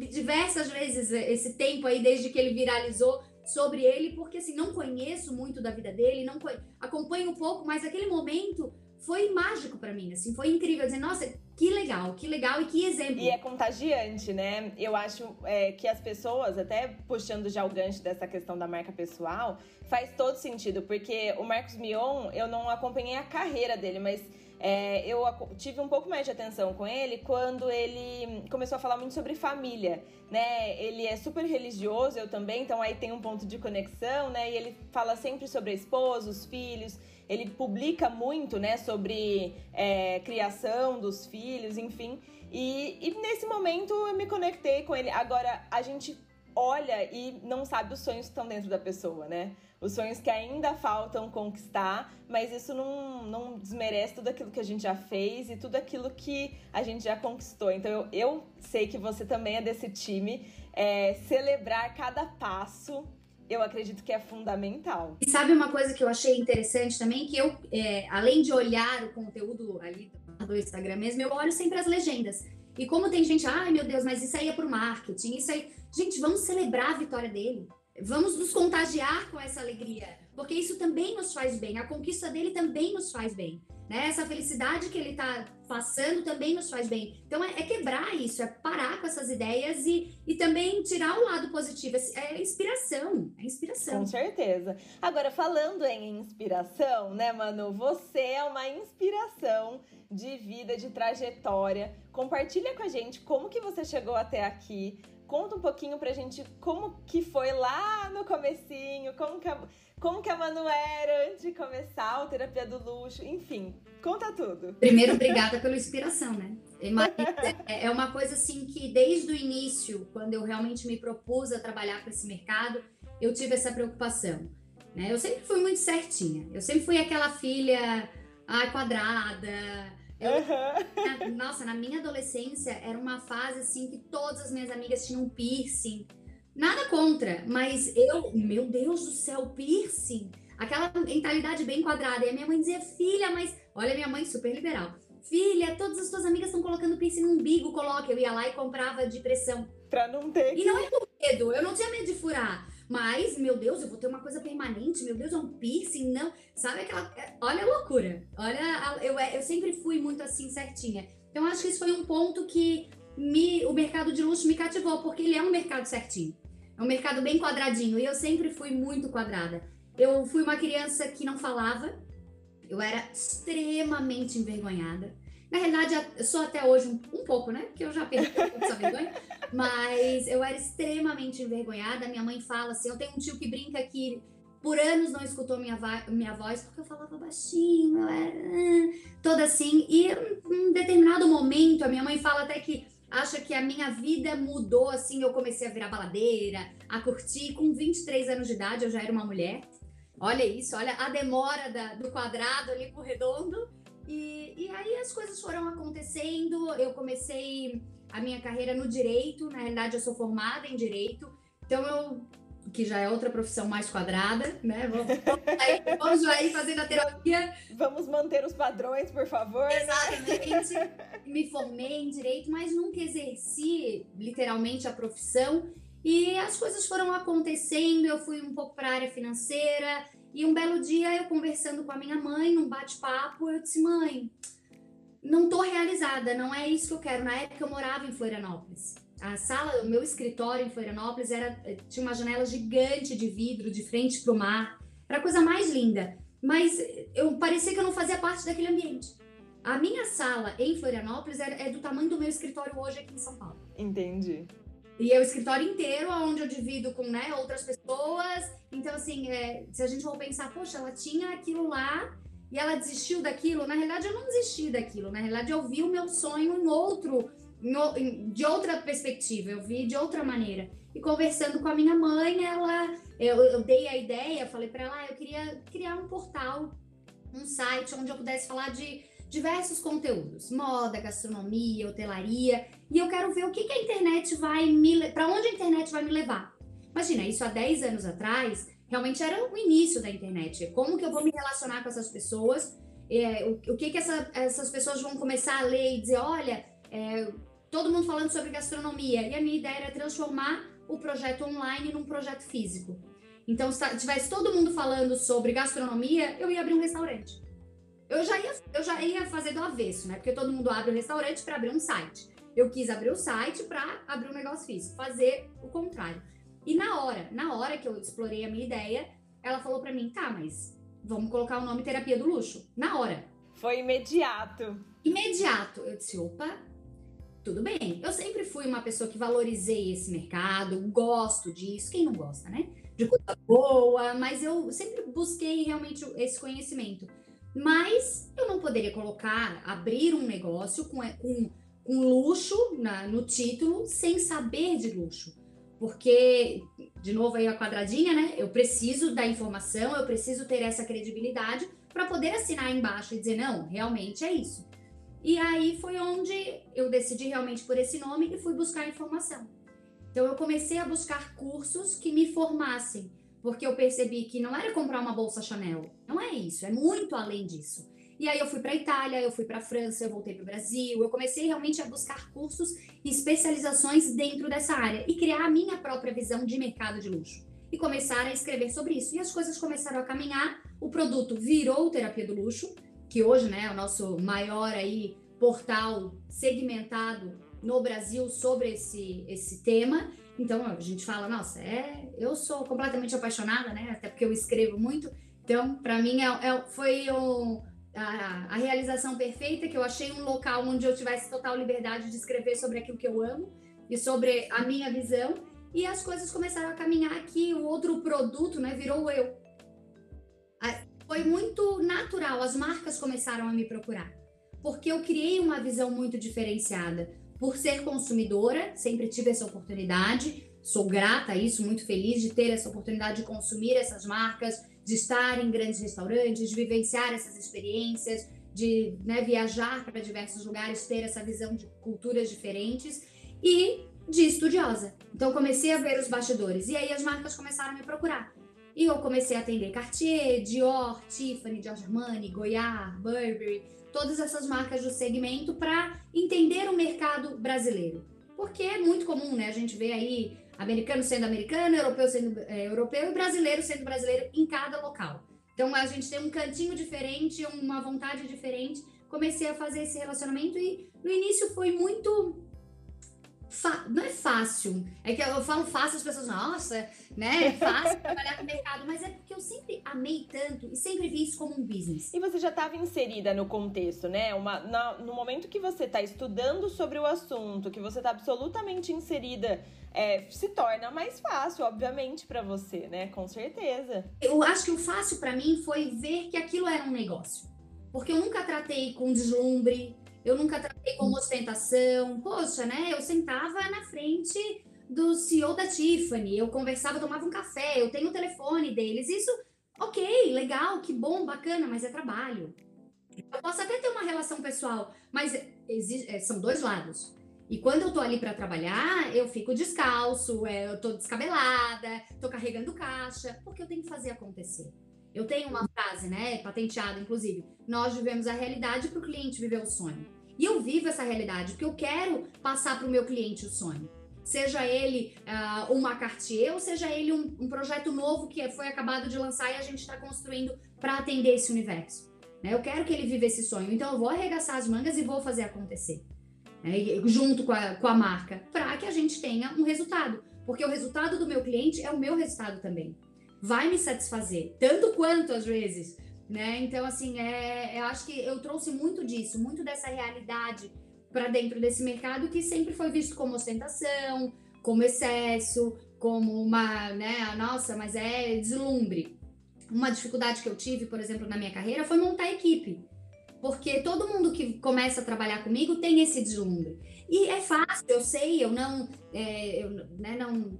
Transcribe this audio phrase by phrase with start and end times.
[0.09, 5.35] diversas vezes esse tempo aí, desde que ele viralizou, sobre ele, porque assim, não conheço
[5.35, 6.39] muito da vida dele, não
[6.79, 8.73] acompanho um pouco, mas aquele momento
[9.05, 10.85] foi mágico para mim, assim, foi incrível.
[10.85, 13.19] Dizer, nossa, que legal, que legal e que exemplo.
[13.19, 14.71] E é contagiante, né?
[14.77, 18.91] Eu acho é, que as pessoas, até puxando já o gancho dessa questão da marca
[18.91, 19.57] pessoal,
[19.89, 24.21] faz todo sentido, porque o Marcos Mion, eu não acompanhei a carreira dele, mas
[24.59, 25.21] é, eu
[25.57, 29.35] tive um pouco mais de atenção com ele quando ele começou a falar muito sobre
[29.35, 30.01] família,
[30.31, 30.81] né?
[30.81, 34.49] Ele é super religioso, eu também, então aí tem um ponto de conexão, né?
[34.49, 36.97] E ele fala sempre sobre a esposa, os filhos,
[37.27, 42.19] ele publica muito, né, sobre é, criação dos filhos, enfim.
[42.51, 45.09] E, e nesse momento eu me conectei com ele.
[45.09, 46.17] Agora, a gente
[46.55, 49.55] olha e não sabe os sonhos que estão dentro da pessoa, né?
[49.83, 54.63] os sonhos que ainda faltam conquistar, mas isso não, não desmerece tudo aquilo que a
[54.63, 57.69] gente já fez e tudo aquilo que a gente já conquistou.
[57.69, 60.47] Então eu, eu sei que você também é desse time.
[60.71, 63.05] É, celebrar cada passo
[63.49, 65.17] eu acredito que é fundamental.
[65.21, 67.25] E sabe uma coisa que eu achei interessante também?
[67.25, 70.11] Que eu, é, além de olhar o conteúdo ali
[70.45, 72.45] do Instagram mesmo, eu olho sempre as legendas.
[72.77, 75.71] E como tem gente, ai meu Deus, mas isso aí é pro marketing, isso aí.
[75.95, 77.67] Gente, vamos celebrar a vitória dele.
[78.01, 81.77] Vamos nos contagiar com essa alegria, porque isso também nos faz bem.
[81.77, 83.61] A conquista dele também nos faz bem.
[83.89, 84.07] Né?
[84.07, 87.21] Essa felicidade que ele está passando também nos faz bem.
[87.27, 91.25] Então é, é, quebrar isso, é parar com essas ideias e, e também tirar o
[91.25, 91.97] lado positivo.
[92.15, 93.99] É inspiração, é inspiração.
[93.99, 94.77] Com certeza.
[95.01, 97.73] Agora, falando em inspiração, né, Manu?
[97.73, 101.93] Você é uma inspiração de vida, de trajetória.
[102.11, 105.01] Compartilha com a gente como que você chegou até aqui,
[105.33, 109.59] Conta um pouquinho pra gente como que foi lá no comecinho, como que a,
[109.99, 114.75] como que a Manu era antes de começar o Terapia do Luxo, enfim, conta tudo.
[114.75, 116.55] Primeiro, obrigada pela inspiração, né?
[117.67, 121.59] É, é uma coisa assim que desde o início, quando eu realmente me propus a
[121.59, 122.83] trabalhar com esse mercado,
[123.19, 124.51] eu tive essa preocupação.
[124.95, 125.11] Né?
[125.11, 126.47] Eu sempre fui muito certinha.
[126.53, 128.07] Eu sempre fui aquela filha
[128.47, 129.49] ai, quadrada,
[130.23, 131.35] eu, uhum.
[131.35, 135.27] na, nossa, na minha adolescência era uma fase assim que todas as minhas amigas tinham
[135.29, 136.07] piercing.
[136.55, 140.31] Nada contra, mas eu, meu Deus do céu, piercing.
[140.57, 142.25] Aquela mentalidade bem quadrada.
[142.25, 143.55] E a minha mãe dizia, filha, mas.
[143.73, 144.93] Olha, minha mãe super liberal.
[145.23, 148.11] Filha, todas as tuas amigas estão colocando piercing no umbigo, coloca.
[148.11, 149.67] Eu ia lá e comprava de pressão.
[149.89, 150.57] Pra não ter.
[150.57, 152.67] E não é por medo, eu não tinha medo de furar.
[152.93, 156.31] Mas, meu Deus, eu vou ter uma coisa permanente, meu Deus, é um piercing, não.
[156.53, 157.11] Sabe aquela.
[157.41, 158.21] Olha a loucura.
[158.37, 161.07] Olha, eu, eu sempre fui muito assim, certinha.
[161.31, 165.01] Então, acho que isso foi um ponto que me, o mercado de luxo me cativou,
[165.01, 166.37] porque ele é um mercado certinho.
[166.77, 167.97] É um mercado bem quadradinho.
[167.97, 169.63] E eu sempre fui muito quadrada.
[169.97, 171.99] Eu fui uma criança que não falava,
[172.69, 175.15] eu era extremamente envergonhada.
[175.51, 177.61] Na realidade, eu sou até hoje um, um pouco, né?
[177.61, 178.31] Porque eu já perdi
[178.61, 179.11] essa vergonha.
[179.53, 182.07] Mas eu era extremamente envergonhada.
[182.07, 184.21] Minha mãe fala assim: eu tenho um tio que brinca que
[184.61, 189.43] por anos não escutou minha, minha voz porque eu falava baixinho, eu era ah", toda
[189.43, 189.85] assim.
[189.89, 193.91] E em um determinado momento, a minha mãe fala até que acha que a minha
[193.91, 195.21] vida mudou assim.
[195.21, 197.53] Eu comecei a virar baladeira, a curtir.
[197.53, 199.61] Com 23 anos de idade, eu já era uma mulher.
[200.19, 203.69] Olha isso, olha a demora da, do quadrado ali pro redondo.
[204.07, 207.81] E, e aí as coisas foram acontecendo, eu comecei
[208.13, 211.27] a minha carreira no direito, na realidade eu sou formada em direito,
[211.65, 212.21] então eu
[212.71, 214.87] que já é outra profissão mais quadrada, né?
[214.87, 215.09] Vamos,
[215.59, 217.53] aí, vamos aí fazendo a terapia.
[217.75, 219.67] Vamos manter os padrões, por favor.
[219.67, 219.83] Né?
[219.83, 220.73] Exatamente.
[220.73, 220.91] Né?
[221.25, 225.71] Me formei em direito, mas nunca exerci literalmente a profissão.
[226.03, 230.53] E as coisas foram acontecendo, eu fui um pouco para a área financeira, e um
[230.53, 234.31] belo dia eu conversando com a minha mãe, num bate-papo, eu disse: "Mãe,
[235.23, 237.23] não tô realizada, não é isso que eu quero".
[237.23, 238.95] Na época eu morava em Florianópolis.
[239.21, 241.57] A sala, o meu escritório em Florianópolis era
[241.89, 244.79] tinha uma janela gigante de vidro de frente para o mar.
[245.07, 246.77] Era a coisa mais linda, mas
[247.15, 249.15] eu parecia que eu não fazia parte daquele ambiente.
[249.63, 253.17] A minha sala em Florianópolis é, é do tamanho do meu escritório hoje aqui em
[253.17, 253.55] São Paulo.
[253.77, 254.45] Entendi.
[254.99, 258.51] E é o escritório inteiro, onde eu divido com né, outras pessoas.
[258.71, 262.13] Então, assim, é, se a gente for pensar, poxa, ela tinha aquilo lá
[262.53, 263.65] e ela desistiu daquilo.
[263.65, 265.11] Na realidade, eu não desisti daquilo.
[265.11, 267.31] Na realidade, eu vi o meu sonho em outro,
[268.31, 270.69] de outra perspectiva, eu vi de outra maneira.
[270.93, 274.95] E conversando com a minha mãe, ela, eu, eu dei a ideia, falei para ela,
[274.95, 276.71] ah, eu queria criar um portal,
[277.33, 283.33] um site onde eu pudesse falar de diversos conteúdos, moda, gastronomia, hotelaria, e eu quero
[283.33, 286.55] ver o que, que a internet vai me, para onde a internet vai me levar.
[286.91, 290.67] Imagina, isso há 10 anos atrás, realmente era o início da internet.
[290.67, 292.77] Como que eu vou me relacionar com essas pessoas?
[293.09, 296.63] É, o, o, que que essa, essas pessoas vão começar a ler e dizer, olha,
[296.91, 297.33] é,
[297.71, 299.23] todo mundo falando sobre gastronomia.
[299.23, 302.95] E a minha ideia era transformar o projeto online num projeto físico.
[303.47, 307.41] Então, se tivesse todo mundo falando sobre gastronomia, eu ia abrir um restaurante.
[308.07, 310.15] Eu já ia, eu já ia fazer do avesso, né?
[310.15, 312.29] Porque todo mundo abre um restaurante para abrir um site.
[312.55, 316.21] Eu quis abrir o site para abrir um negócio físico, fazer o contrário.
[316.65, 319.07] E na hora, na hora que eu explorei a minha ideia,
[319.41, 322.69] ela falou para mim: "Tá, mas vamos colocar o nome terapia do luxo".
[322.75, 323.31] Na hora.
[323.55, 324.83] Foi imediato.
[325.03, 325.81] Imediato.
[325.81, 326.57] Eu disse: "Opa,
[327.43, 327.99] tudo bem.
[328.01, 331.91] Eu sempre fui uma pessoa que valorizei esse mercado, gosto disso.
[331.91, 332.69] Quem não gosta, né?
[332.95, 337.05] De coisa boa, mas eu sempre busquei realmente esse conhecimento.
[337.53, 341.49] Mas eu não poderia colocar, abrir um negócio com, com,
[341.83, 345.35] com luxo na, no título sem saber de luxo.
[345.79, 346.63] Porque,
[347.01, 348.33] de novo aí a quadradinha, né?
[348.37, 353.35] Eu preciso da informação, eu preciso ter essa credibilidade para poder assinar embaixo e dizer,
[353.35, 354.65] não, realmente é isso.
[355.23, 356.33] E aí foi onde
[356.75, 359.47] eu decidi realmente por esse nome e fui buscar informação.
[360.11, 363.11] Então eu comecei a buscar cursos que me formassem,
[363.41, 367.15] porque eu percebi que não era comprar uma bolsa Chanel, não é isso, é muito
[367.15, 367.89] além disso.
[368.19, 371.01] E aí eu fui para Itália, eu fui para França, eu voltei para o Brasil,
[371.01, 375.77] eu comecei realmente a buscar cursos e especializações dentro dessa área e criar a minha
[375.77, 379.15] própria visão de mercado de luxo e começar a escrever sobre isso.
[379.15, 382.75] E as coisas começaram a caminhar, o produto virou terapia do luxo,
[383.09, 389.63] que hoje né, é o nosso maior aí portal segmentado no Brasil sobre esse, esse
[389.63, 390.11] tema.
[390.37, 393.89] Então a gente fala, nossa, é, eu sou completamente apaixonada, né?
[393.91, 395.11] Até porque eu escrevo muito.
[395.43, 397.61] Então, para mim, é, é, foi o,
[397.95, 402.15] a, a, realização perfeita, que eu achei um local onde eu tivesse total liberdade de
[402.15, 403.53] escrever sobre aquilo que eu amo
[403.89, 405.35] e sobre a minha visão.
[405.73, 409.43] E as coisas começaram a caminhar aqui, o outro produto, né, virou eu
[411.07, 414.11] foi muito natural, as marcas começaram a me procurar,
[414.61, 417.09] porque eu criei uma visão muito diferenciada.
[417.39, 422.49] Por ser consumidora, sempre tive essa oportunidade, sou grata a isso, muito feliz de ter
[422.49, 428.27] essa oportunidade de consumir essas marcas, de estar em grandes restaurantes, de vivenciar essas experiências,
[428.53, 433.01] de né, viajar para diversos lugares, ter essa visão de culturas diferentes
[433.41, 434.93] e de estudiosa.
[435.13, 438.33] Então comecei a ver os bastidores e aí as marcas começaram a me procurar.
[438.75, 444.81] E eu comecei a atender Cartier, Dior, Tiffany, Giorgio Armani, Goiás, Burberry, todas essas marcas
[444.83, 448.03] do segmento para entender o mercado brasileiro.
[448.35, 449.47] Porque é muito comum, né?
[449.47, 454.29] A gente vê aí americano sendo americano, europeu sendo é, europeu e brasileiro sendo brasileiro
[454.33, 455.23] em cada local.
[455.53, 458.83] Então a gente tem um cantinho diferente, uma vontade diferente.
[459.07, 462.43] Comecei a fazer esse relacionamento e no início foi muito
[463.87, 464.85] não é fácil.
[465.03, 467.47] É que eu falo fácil, as pessoas, nossa, né?
[467.47, 471.07] É fácil trabalhar com o mercado, mas é porque eu sempre amei tanto e sempre
[471.09, 472.13] vi isso como um business.
[472.13, 474.33] E você já estava inserida no contexto, né?
[474.33, 478.91] Uma, na, no momento que você está estudando sobre o assunto, que você está absolutamente
[478.91, 483.07] inserida, é, se torna mais fácil, obviamente, para você, né?
[483.07, 484.05] Com certeza.
[484.19, 487.47] Eu acho que o fácil para mim foi ver que aquilo era um negócio.
[487.91, 489.95] Porque eu nunca tratei com deslumbre,
[490.25, 492.21] eu nunca tratei como ostentação.
[492.21, 492.91] Poxa, né?
[492.91, 498.09] Eu sentava na frente do CEO da Tiffany, eu conversava, tomava um café, eu tenho
[498.09, 499.09] o telefone deles.
[499.09, 499.31] Isso,
[499.79, 502.53] ok, legal, que bom, bacana, mas é trabalho.
[503.17, 507.15] Eu posso até ter uma relação pessoal, mas é, são dois lados.
[507.49, 512.29] E quando eu tô ali para trabalhar, eu fico descalço, é, eu tô descabelada, tô
[512.29, 514.73] carregando caixa, porque eu tenho que fazer acontecer.
[515.13, 517.45] Eu tenho uma frase, né, patenteada, inclusive.
[517.67, 520.07] Nós vivemos a realidade para o cliente viver o sonho.
[520.37, 523.89] E eu vivo essa realidade, porque eu quero passar para o meu cliente o sonho.
[524.23, 529.09] Seja ele uh, uma Cartier ou seja ele um, um, projeto novo que foi acabado
[529.09, 532.09] de lançar e a gente está construindo para atender esse universo.
[532.41, 532.53] Né?
[532.53, 535.21] Eu quero que ele viva esse sonho, então eu vou arregaçar as mangas e vou
[535.21, 536.03] fazer acontecer.
[536.63, 537.01] Né?
[537.05, 540.23] Junto com a, com a marca, para que a gente tenha um resultado.
[540.45, 542.95] Porque o resultado do meu cliente é o meu resultado também
[543.45, 545.97] vai me satisfazer, tanto quanto às vezes,
[546.33, 546.63] né?
[546.63, 550.71] Então, assim, é, eu acho que eu trouxe muito disso, muito dessa realidade
[551.11, 557.35] para dentro desse mercado que sempre foi visto como ostentação, como excesso, como uma, né,
[557.37, 559.19] nossa, mas é deslumbre.
[559.69, 562.83] uma dificuldade que eu tive, por exemplo, na minha carreira, foi montar equipe.
[563.39, 566.79] Porque todo mundo que começa a trabalhar comigo tem esse deslumbre.
[567.07, 570.57] E é fácil, eu sei, eu não, é, eu, né, não,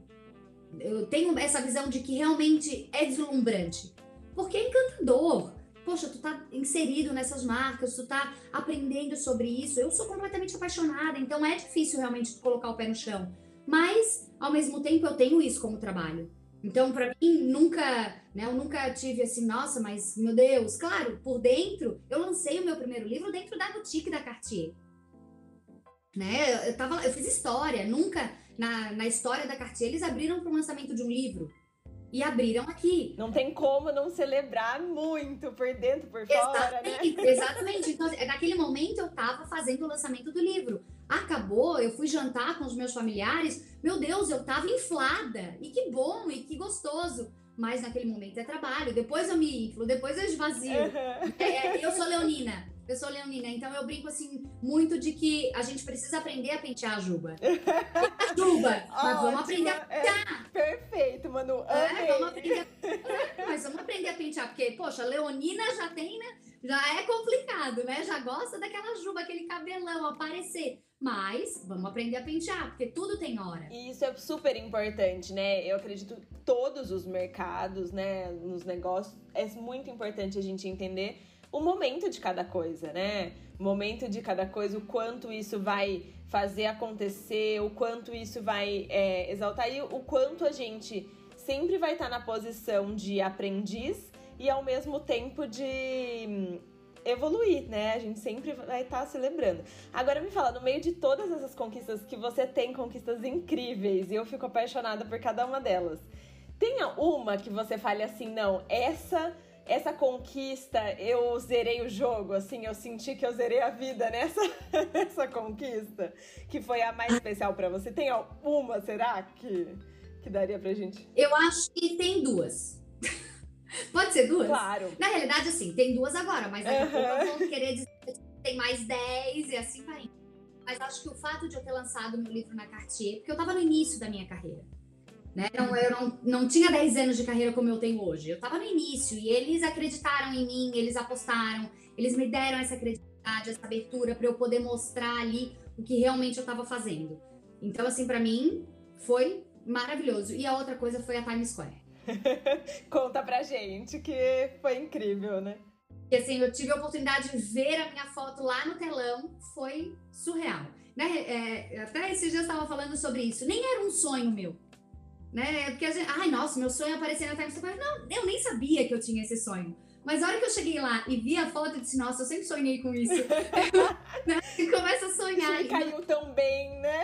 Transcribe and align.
eu 0.79 1.07
tenho 1.07 1.35
essa 1.39 1.61
visão 1.61 1.89
de 1.89 1.99
que 2.01 2.13
realmente 2.13 2.89
é 2.93 3.05
deslumbrante. 3.05 3.91
Porque 4.35 4.57
é 4.57 4.69
encantador. 4.69 5.52
Poxa, 5.85 6.07
tu 6.07 6.19
tá 6.19 6.45
inserido 6.51 7.13
nessas 7.13 7.43
marcas, 7.43 7.95
tu 7.95 8.07
tá 8.07 8.33
aprendendo 8.51 9.15
sobre 9.17 9.47
isso. 9.47 9.79
Eu 9.79 9.91
sou 9.91 10.07
completamente 10.07 10.55
apaixonada, 10.55 11.19
então 11.19 11.45
é 11.45 11.55
difícil 11.55 11.99
realmente 11.99 12.33
colocar 12.35 12.69
o 12.69 12.77
pé 12.77 12.87
no 12.87 12.95
chão. 12.95 13.35
Mas, 13.65 14.31
ao 14.39 14.51
mesmo 14.51 14.81
tempo, 14.81 15.05
eu 15.05 15.15
tenho 15.15 15.41
isso 15.41 15.61
como 15.61 15.77
trabalho. 15.77 16.31
Então, 16.63 16.93
para 16.93 17.13
mim, 17.21 17.43
nunca, 17.43 17.83
né, 18.33 18.45
eu 18.45 18.53
nunca 18.53 18.89
tive 18.93 19.21
assim, 19.21 19.45
nossa, 19.45 19.81
mas 19.81 20.15
meu 20.15 20.33
Deus, 20.33 20.77
claro, 20.77 21.19
por 21.21 21.39
dentro, 21.39 22.01
eu 22.09 22.19
lancei 22.19 22.59
o 22.59 22.65
meu 22.65 22.77
primeiro 22.77 23.05
livro 23.05 23.31
dentro 23.31 23.57
da 23.57 23.71
boutique 23.71 24.09
da 24.09 24.23
Cartier. 24.23 24.73
Né? 26.15 26.69
Eu, 26.69 26.77
tava, 26.77 27.03
eu 27.03 27.11
fiz 27.11 27.27
história, 27.27 27.85
nunca 27.85 28.31
na, 28.57 28.93
na 28.93 29.07
história 29.07 29.47
da 29.47 29.55
Cartier 29.55 29.89
eles 29.89 30.03
abriram 30.03 30.39
para 30.39 30.49
o 30.49 30.53
lançamento 30.53 30.95
de 30.95 31.03
um 31.03 31.09
livro. 31.09 31.51
E 32.13 32.21
abriram 32.21 32.63
aqui. 32.69 33.15
Não 33.17 33.31
tem 33.31 33.51
como 33.55 33.91
não 33.91 34.07
celebrar 34.11 34.79
muito 34.79 35.51
por 35.51 35.73
dentro, 35.73 36.07
por 36.11 36.27
fora, 36.27 36.79
né? 36.83 36.99
Exatamente. 37.01 37.89
Então, 37.89 38.07
naquele 38.27 38.53
momento 38.53 38.99
eu 38.99 39.07
estava 39.07 39.47
fazendo 39.47 39.83
o 39.83 39.87
lançamento 39.87 40.31
do 40.31 40.39
livro. 40.39 40.85
Acabou, 41.09 41.79
eu 41.79 41.89
fui 41.89 42.05
jantar 42.05 42.59
com 42.59 42.65
os 42.65 42.75
meus 42.75 42.93
familiares. 42.93 43.65
Meu 43.81 43.97
Deus, 43.99 44.29
eu 44.29 44.41
estava 44.41 44.67
inflada. 44.67 45.57
E 45.59 45.71
que 45.71 45.89
bom, 45.89 46.29
e 46.29 46.43
que 46.43 46.55
gostoso. 46.55 47.33
Mas 47.57 47.81
naquele 47.81 48.05
momento 48.05 48.37
é 48.37 48.43
trabalho. 48.43 48.93
Depois 48.93 49.27
eu 49.27 49.35
me 49.35 49.65
inflo, 49.65 49.83
depois 49.83 50.15
eu 50.15 50.25
esvazio. 50.25 50.71
Uhum. 50.71 51.33
É, 51.39 51.83
eu 51.83 51.91
sou 51.93 52.05
leonina. 52.05 52.71
Eu 52.87 52.97
sou 52.97 53.09
leonina, 53.09 53.47
então 53.47 53.73
eu 53.73 53.85
brinco 53.85 54.09
assim 54.09 54.43
muito 54.61 54.99
de 54.99 55.13
que 55.13 55.49
a 55.55 55.61
gente 55.61 55.85
precisa 55.85 56.17
aprender 56.17 56.51
a 56.51 56.57
pentear 56.57 56.97
a 56.97 56.99
juba. 56.99 57.35
a 57.39 58.35
juba, 58.35 58.83
mas 58.91 59.21
vamos 59.21 59.39
aprender 59.39 59.69
a 59.69 59.87
é 59.89 60.01
pentear. 60.01 60.51
É, 60.53 60.62
É, 61.69 62.07
vamos 62.07 62.27
aprender 62.29 62.59
a... 62.59 63.45
mas 63.45 63.63
vamos 63.63 63.79
aprender 63.79 64.09
a 64.09 64.13
pentear, 64.13 64.47
porque, 64.47 64.71
poxa, 64.71 65.03
leonina 65.03 65.63
já 65.75 65.89
tem, 65.89 66.17
né? 66.17 66.37
Já 66.63 66.99
é 66.99 67.03
complicado, 67.03 67.83
né? 67.83 68.03
Já 68.03 68.19
gosta 68.19 68.59
daquela 68.59 68.95
juba, 68.95 69.21
aquele 69.21 69.45
cabelão 69.45 70.05
aparecer. 70.07 70.81
Mas 70.99 71.65
vamos 71.67 71.85
aprender 71.85 72.15
a 72.15 72.23
pentear, 72.23 72.69
porque 72.69 72.85
tudo 72.87 73.19
tem 73.19 73.37
hora. 73.37 73.67
E 73.69 73.89
isso 73.89 74.05
é 74.05 74.15
super 74.15 74.55
importante, 74.55 75.33
né? 75.33 75.61
Eu 75.65 75.75
acredito 75.75 76.15
que 76.15 76.25
todos 76.45 76.91
os 76.91 77.05
mercados, 77.05 77.91
né, 77.91 78.31
nos 78.31 78.63
negócios, 78.63 79.13
é 79.33 79.45
muito 79.47 79.89
importante 79.89 80.39
a 80.39 80.41
gente 80.41 80.65
entender 80.65 81.21
o 81.51 81.59
momento 81.59 82.09
de 82.09 82.21
cada 82.21 82.45
coisa, 82.45 82.93
né? 82.93 83.33
O 83.59 83.63
momento 83.63 84.09
de 84.09 84.21
cada 84.21 84.45
coisa, 84.45 84.77
o 84.77 84.81
quanto 84.81 85.31
isso 85.31 85.59
vai 85.59 86.05
fazer 86.27 86.65
acontecer, 86.65 87.61
o 87.61 87.69
quanto 87.69 88.11
isso 88.15 88.41
vai 88.41 88.87
é, 88.89 89.31
exaltar 89.31 89.71
e 89.71 89.81
o 89.81 89.99
quanto 89.99 90.45
a 90.45 90.51
gente 90.51 91.07
sempre 91.45 91.77
vai 91.77 91.93
estar 91.93 92.09
na 92.09 92.19
posição 92.19 92.95
de 92.95 93.21
aprendiz 93.21 94.11
e 94.39 94.49
ao 94.49 94.63
mesmo 94.63 94.99
tempo 94.99 95.47
de 95.47 96.25
hum, 96.27 96.59
evoluir, 97.05 97.63
né? 97.69 97.93
A 97.93 97.99
gente 97.99 98.19
sempre 98.19 98.53
vai 98.53 98.81
estar 98.81 99.05
celebrando. 99.05 99.63
Agora 99.93 100.21
me 100.21 100.31
fala, 100.31 100.51
no 100.51 100.61
meio 100.61 100.81
de 100.81 100.93
todas 100.93 101.31
essas 101.31 101.53
conquistas 101.53 102.05
que 102.05 102.15
você 102.15 102.45
tem, 102.45 102.73
conquistas 102.73 103.23
incríveis, 103.23 104.11
e 104.11 104.15
eu 104.15 104.25
fico 104.25 104.45
apaixonada 104.45 105.05
por 105.05 105.19
cada 105.19 105.45
uma 105.45 105.59
delas. 105.59 105.99
Tenha 106.57 106.87
uma 106.99 107.37
que 107.37 107.49
você 107.49 107.77
fale 107.77 108.03
assim, 108.03 108.29
não, 108.29 108.63
essa 108.69 109.35
essa 109.65 109.93
conquista, 109.93 110.91
eu 110.99 111.39
zerei 111.39 111.81
o 111.81 111.89
jogo, 111.89 112.33
assim, 112.33 112.65
eu 112.65 112.73
senti 112.73 113.15
que 113.15 113.25
eu 113.25 113.31
zerei 113.31 113.61
a 113.61 113.69
vida 113.69 114.09
nessa, 114.09 114.41
nessa 114.93 115.27
conquista, 115.27 116.13
que 116.49 116.61
foi 116.61 116.81
a 116.81 116.91
mais 116.91 117.13
especial 117.13 117.53
para 117.53 117.69
você. 117.69 117.89
Tem 117.89 118.09
alguma, 118.09 118.81
será, 118.81 119.23
que, 119.23 119.67
que 120.23 120.29
daria 120.29 120.57
pra 120.57 120.73
gente? 120.73 121.07
Eu 121.15 121.35
acho 121.35 121.69
que 121.71 121.95
tem 121.97 122.23
duas. 122.23 122.81
Pode 123.91 124.13
ser 124.13 124.27
duas? 124.27 124.47
Claro. 124.47 124.91
Na 124.97 125.07
realidade, 125.07 125.49
assim, 125.49 125.73
tem 125.73 125.93
duas 125.93 126.15
agora, 126.15 126.47
mas 126.47 126.63
daqui 126.63 126.83
a 126.83 126.87
pouco 126.87 127.25
eu 127.25 127.37
vou 127.37 127.47
querer 127.49 127.73
dizer 127.73 127.89
que 128.05 128.13
tem 128.41 128.55
mais 128.55 128.85
dez 128.87 129.49
e 129.49 129.55
assim 129.57 129.83
vai. 129.83 130.09
Mas 130.65 130.79
acho 130.79 131.03
que 131.03 131.09
o 131.09 131.15
fato 131.15 131.47
de 131.49 131.55
eu 131.55 131.63
ter 131.63 131.73
lançado 131.73 132.17
meu 132.17 132.31
livro 132.31 132.55
na 132.55 132.65
Cartier, 132.65 133.17
porque 133.17 133.31
eu 133.31 133.37
tava 133.37 133.53
no 133.53 133.59
início 133.59 133.99
da 133.99 134.09
minha 134.09 134.25
carreira. 134.25 134.63
Né? 135.35 135.49
Não, 135.57 135.75
eu 135.75 135.91
não, 135.91 136.19
não 136.23 136.47
tinha 136.47 136.71
10 136.71 136.95
anos 136.95 137.17
de 137.17 137.23
carreira 137.23 137.51
como 137.51 137.67
eu 137.67 137.79
tenho 137.79 138.01
hoje. 138.01 138.29
Eu 138.29 138.35
estava 138.35 138.57
no 138.57 138.63
início 138.63 139.17
e 139.17 139.29
eles 139.29 139.63
acreditaram 139.63 140.33
em 140.33 140.45
mim, 140.45 140.71
eles 140.75 140.95
apostaram, 140.95 141.69
eles 141.97 142.15
me 142.15 142.29
deram 142.29 142.59
essa 142.59 142.77
credibilidade, 142.77 143.49
essa 143.49 143.65
abertura 143.65 144.15
para 144.15 144.27
eu 144.27 144.35
poder 144.35 144.59
mostrar 144.59 145.19
ali 145.19 145.57
o 145.77 145.83
que 145.83 145.97
realmente 145.97 146.37
eu 146.37 146.41
estava 146.41 146.63
fazendo. 146.63 147.19
Então, 147.61 147.87
assim, 147.87 148.05
para 148.05 148.19
mim 148.19 148.65
foi 148.99 149.42
maravilhoso. 149.65 150.33
E 150.33 150.45
a 150.45 150.57
outra 150.57 150.75
coisa 150.75 151.01
foi 151.01 151.17
a 151.17 151.23
Times 151.23 151.49
Square. 151.49 151.81
Conta 152.89 153.23
pra 153.23 153.43
gente 153.43 153.99
que 153.99 154.51
foi 154.61 154.77
incrível, 154.77 155.41
né? 155.41 155.57
E 156.11 156.15
assim, 156.15 156.39
eu 156.39 156.51
tive 156.51 156.71
a 156.71 156.75
oportunidade 156.75 157.31
de 157.31 157.37
ver 157.37 157.75
a 157.75 157.91
minha 157.91 158.05
foto 158.07 158.43
lá 158.43 158.65
no 158.65 158.75
telão, 158.75 159.37
foi 159.55 159.97
surreal. 160.11 160.65
Né? 160.95 161.21
É, 161.27 161.81
até 161.81 162.11
esses 162.11 162.31
dias 162.31 162.45
eu 162.45 162.51
estava 162.51 162.67
falando 162.67 162.95
sobre 162.95 163.23
isso. 163.23 163.47
Nem 163.47 163.63
era 163.63 163.83
um 163.83 163.89
sonho 163.89 164.29
meu 164.31 164.55
né? 165.33 165.71
Porque 165.71 165.85
a 165.85 165.91
gente, 165.91 166.07
ai, 166.09 166.29
nossa, 166.29 166.59
meu 166.59 166.69
sonho 166.69 166.93
é 166.93 166.95
aparecer 166.95 167.27
na 167.27 167.35
Times 167.35 167.55
Square. 167.55 167.77
Não, 167.77 168.07
eu 168.09 168.25
nem 168.25 168.39
sabia 168.39 168.87
que 168.87 168.93
eu 168.93 168.99
tinha 168.99 169.23
esse 169.23 169.37
sonho. 169.37 169.75
Mas 170.05 170.21
a 170.21 170.27
hora 170.27 170.37
que 170.37 170.45
eu 170.45 170.49
cheguei 170.49 170.79
lá 170.79 171.03
e 171.07 171.17
vi 171.17 171.37
a 171.37 171.49
foto, 171.49 171.75
eu 171.75 171.81
disse, 171.81 171.97
nossa, 171.97 172.23
eu 172.23 172.27
sempre 172.27 172.43
sonhei 172.43 172.81
com 172.81 172.93
isso. 172.93 173.13
né? 174.27 174.39
E 174.59 174.67
começa 174.67 175.07
a 175.07 175.15
sonhar. 175.15 175.61
E 175.61 175.67
caiu 175.67 176.01
tão 176.03 176.33
bem, 176.33 176.79
né? 176.81 177.03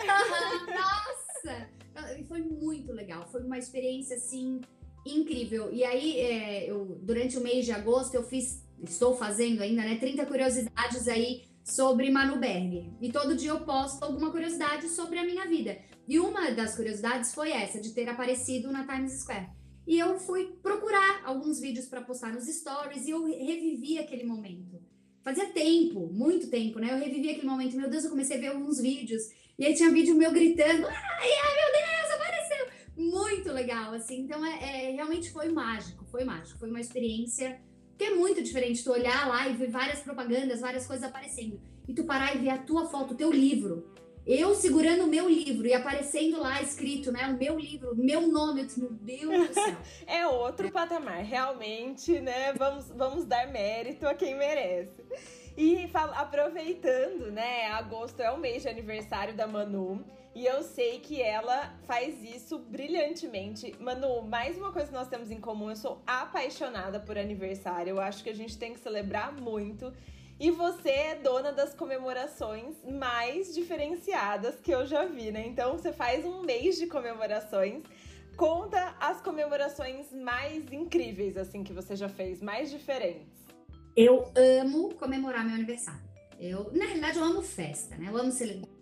nossa! 0.67 1.78
E 2.17 2.23
foi 2.23 2.41
muito 2.41 2.91
legal. 2.91 3.27
Foi 3.27 3.43
uma 3.43 3.57
experiência, 3.57 4.15
assim, 4.15 4.61
incrível. 5.05 5.71
E 5.71 5.83
aí, 5.83 6.19
é, 6.19 6.69
eu, 6.69 6.99
durante 7.01 7.37
o 7.37 7.41
mês 7.41 7.65
de 7.65 7.71
agosto, 7.71 8.15
eu 8.15 8.23
fiz, 8.23 8.65
estou 8.83 9.15
fazendo 9.15 9.61
ainda, 9.61 9.81
né, 9.81 9.97
30 9.97 10.25
curiosidades 10.25 11.07
aí 11.07 11.43
sobre 11.63 12.09
Manu 12.09 12.39
Berger. 12.39 12.89
E 13.01 13.11
todo 13.11 13.35
dia 13.35 13.51
eu 13.51 13.61
posto 13.61 14.03
alguma 14.03 14.31
curiosidade 14.31 14.87
sobre 14.89 15.19
a 15.19 15.25
minha 15.25 15.47
vida. 15.47 15.77
E 16.07 16.19
uma 16.19 16.51
das 16.51 16.75
curiosidades 16.75 17.33
foi 17.33 17.51
essa, 17.51 17.79
de 17.79 17.91
ter 17.91 18.09
aparecido 18.09 18.71
na 18.71 18.85
Times 18.85 19.21
Square. 19.21 19.49
E 19.85 19.97
eu 19.97 20.19
fui 20.19 20.57
procurar 20.61 21.21
alguns 21.25 21.59
vídeos 21.59 21.85
para 21.85 22.01
postar 22.01 22.33
nos 22.33 22.45
stories 22.45 23.07
e 23.07 23.11
eu 23.11 23.25
revivi 23.25 23.97
aquele 23.97 24.23
momento. 24.23 24.79
Fazia 25.23 25.47
tempo, 25.47 26.07
muito 26.13 26.47
tempo, 26.47 26.79
né? 26.79 26.93
Eu 26.93 26.97
revivi 26.97 27.29
aquele 27.29 27.47
momento. 27.47 27.75
Meu 27.75 27.89
Deus, 27.89 28.03
eu 28.03 28.09
comecei 28.09 28.37
a 28.37 28.39
ver 28.39 28.47
alguns 28.47 28.79
vídeos. 28.79 29.21
E 29.57 29.65
aí 29.65 29.73
tinha 29.73 29.91
vídeo 29.91 30.15
meu 30.15 30.31
gritando: 30.31 30.87
ai, 30.87 31.29
ai 31.43 31.55
meu 31.55 31.71
Deus, 31.73 32.13
apareceu! 32.15 32.67
Muito 32.97 33.51
legal, 33.51 33.93
assim. 33.93 34.25
Então, 34.39 34.45
é, 34.45 34.87
é, 34.87 34.91
realmente 34.91 35.31
foi 35.31 35.49
mágico, 35.49 36.05
foi 36.05 36.23
mágico. 36.23 36.57
Foi 36.57 36.69
uma 36.69 36.79
experiência 36.79 37.59
que 37.97 38.05
é 38.05 38.15
muito 38.15 38.41
diferente 38.41 38.83
tu 38.83 38.91
olhar 38.91 39.27
lá 39.27 39.47
e 39.49 39.53
ver 39.53 39.69
várias 39.69 39.99
propagandas, 39.99 40.61
várias 40.61 40.87
coisas 40.87 41.07
aparecendo. 41.07 41.59
E 41.87 41.93
tu 41.93 42.05
parar 42.05 42.33
e 42.35 42.39
ver 42.39 42.49
a 42.49 42.57
tua 42.57 42.87
foto, 42.87 43.13
o 43.13 43.17
teu 43.17 43.31
livro 43.31 43.85
eu 44.25 44.53
segurando 44.53 45.05
o 45.05 45.07
meu 45.07 45.27
livro 45.27 45.65
e 45.65 45.73
aparecendo 45.73 46.39
lá 46.39 46.61
escrito, 46.61 47.11
né, 47.11 47.25
o 47.27 47.37
meu 47.37 47.57
livro, 47.57 47.95
meu 47.95 48.27
nome, 48.27 48.63
disse, 48.63 48.79
meu 48.79 48.91
Deus 48.91 49.47
do 49.47 49.53
céu. 49.55 49.77
é 50.05 50.27
outro 50.27 50.71
patamar, 50.71 51.23
realmente, 51.23 52.19
né? 52.19 52.53
Vamos, 52.53 52.89
vamos 52.89 53.25
dar 53.25 53.47
mérito 53.47 54.07
a 54.07 54.13
quem 54.13 54.37
merece. 54.37 55.03
E 55.57 55.89
aproveitando, 56.15 57.31
né, 57.31 57.71
agosto 57.71 58.19
é 58.19 58.29
o 58.29 58.37
mês 58.37 58.61
de 58.61 58.69
aniversário 58.69 59.35
da 59.35 59.47
Manu. 59.47 60.05
E 60.39 60.45
eu 60.45 60.63
sei 60.63 61.01
que 61.01 61.21
ela 61.21 61.69
faz 61.83 62.23
isso 62.23 62.59
brilhantemente. 62.59 63.75
Manu, 63.77 64.21
mais 64.21 64.55
uma 64.55 64.71
coisa 64.71 64.87
que 64.87 64.93
nós 64.93 65.09
temos 65.09 65.29
em 65.29 65.41
comum, 65.41 65.69
eu 65.69 65.75
sou 65.75 66.01
apaixonada 66.07 66.97
por 66.97 67.17
aniversário. 67.17 67.89
Eu 67.89 67.99
acho 67.99 68.23
que 68.23 68.29
a 68.29 68.33
gente 68.33 68.57
tem 68.57 68.73
que 68.73 68.79
celebrar 68.79 69.33
muito. 69.33 69.91
E 70.39 70.49
você 70.49 70.91
é 70.91 71.15
dona 71.15 71.51
das 71.51 71.73
comemorações 71.73 72.77
mais 72.85 73.53
diferenciadas 73.53 74.55
que 74.61 74.71
eu 74.71 74.87
já 74.87 75.03
vi, 75.03 75.29
né? 75.29 75.45
Então 75.45 75.73
você 75.73 75.91
faz 75.91 76.23
um 76.23 76.41
mês 76.43 76.77
de 76.77 76.87
comemorações. 76.87 77.83
Conta 78.37 78.95
as 78.97 79.19
comemorações 79.19 80.09
mais 80.13 80.71
incríveis, 80.71 81.35
assim, 81.35 81.65
que 81.65 81.73
você 81.73 81.97
já 81.97 82.07
fez, 82.07 82.41
mais 82.41 82.71
diferentes. 82.71 83.43
Eu 83.93 84.31
amo 84.61 84.95
comemorar 84.95 85.43
meu 85.43 85.55
aniversário. 85.55 86.07
Eu, 86.39 86.71
na 86.71 86.85
realidade, 86.85 87.17
eu 87.17 87.25
amo 87.25 87.41
festa, 87.41 87.97
né? 87.97 88.07
Eu 88.07 88.15
amo 88.15 88.31
celebrar 88.31 88.78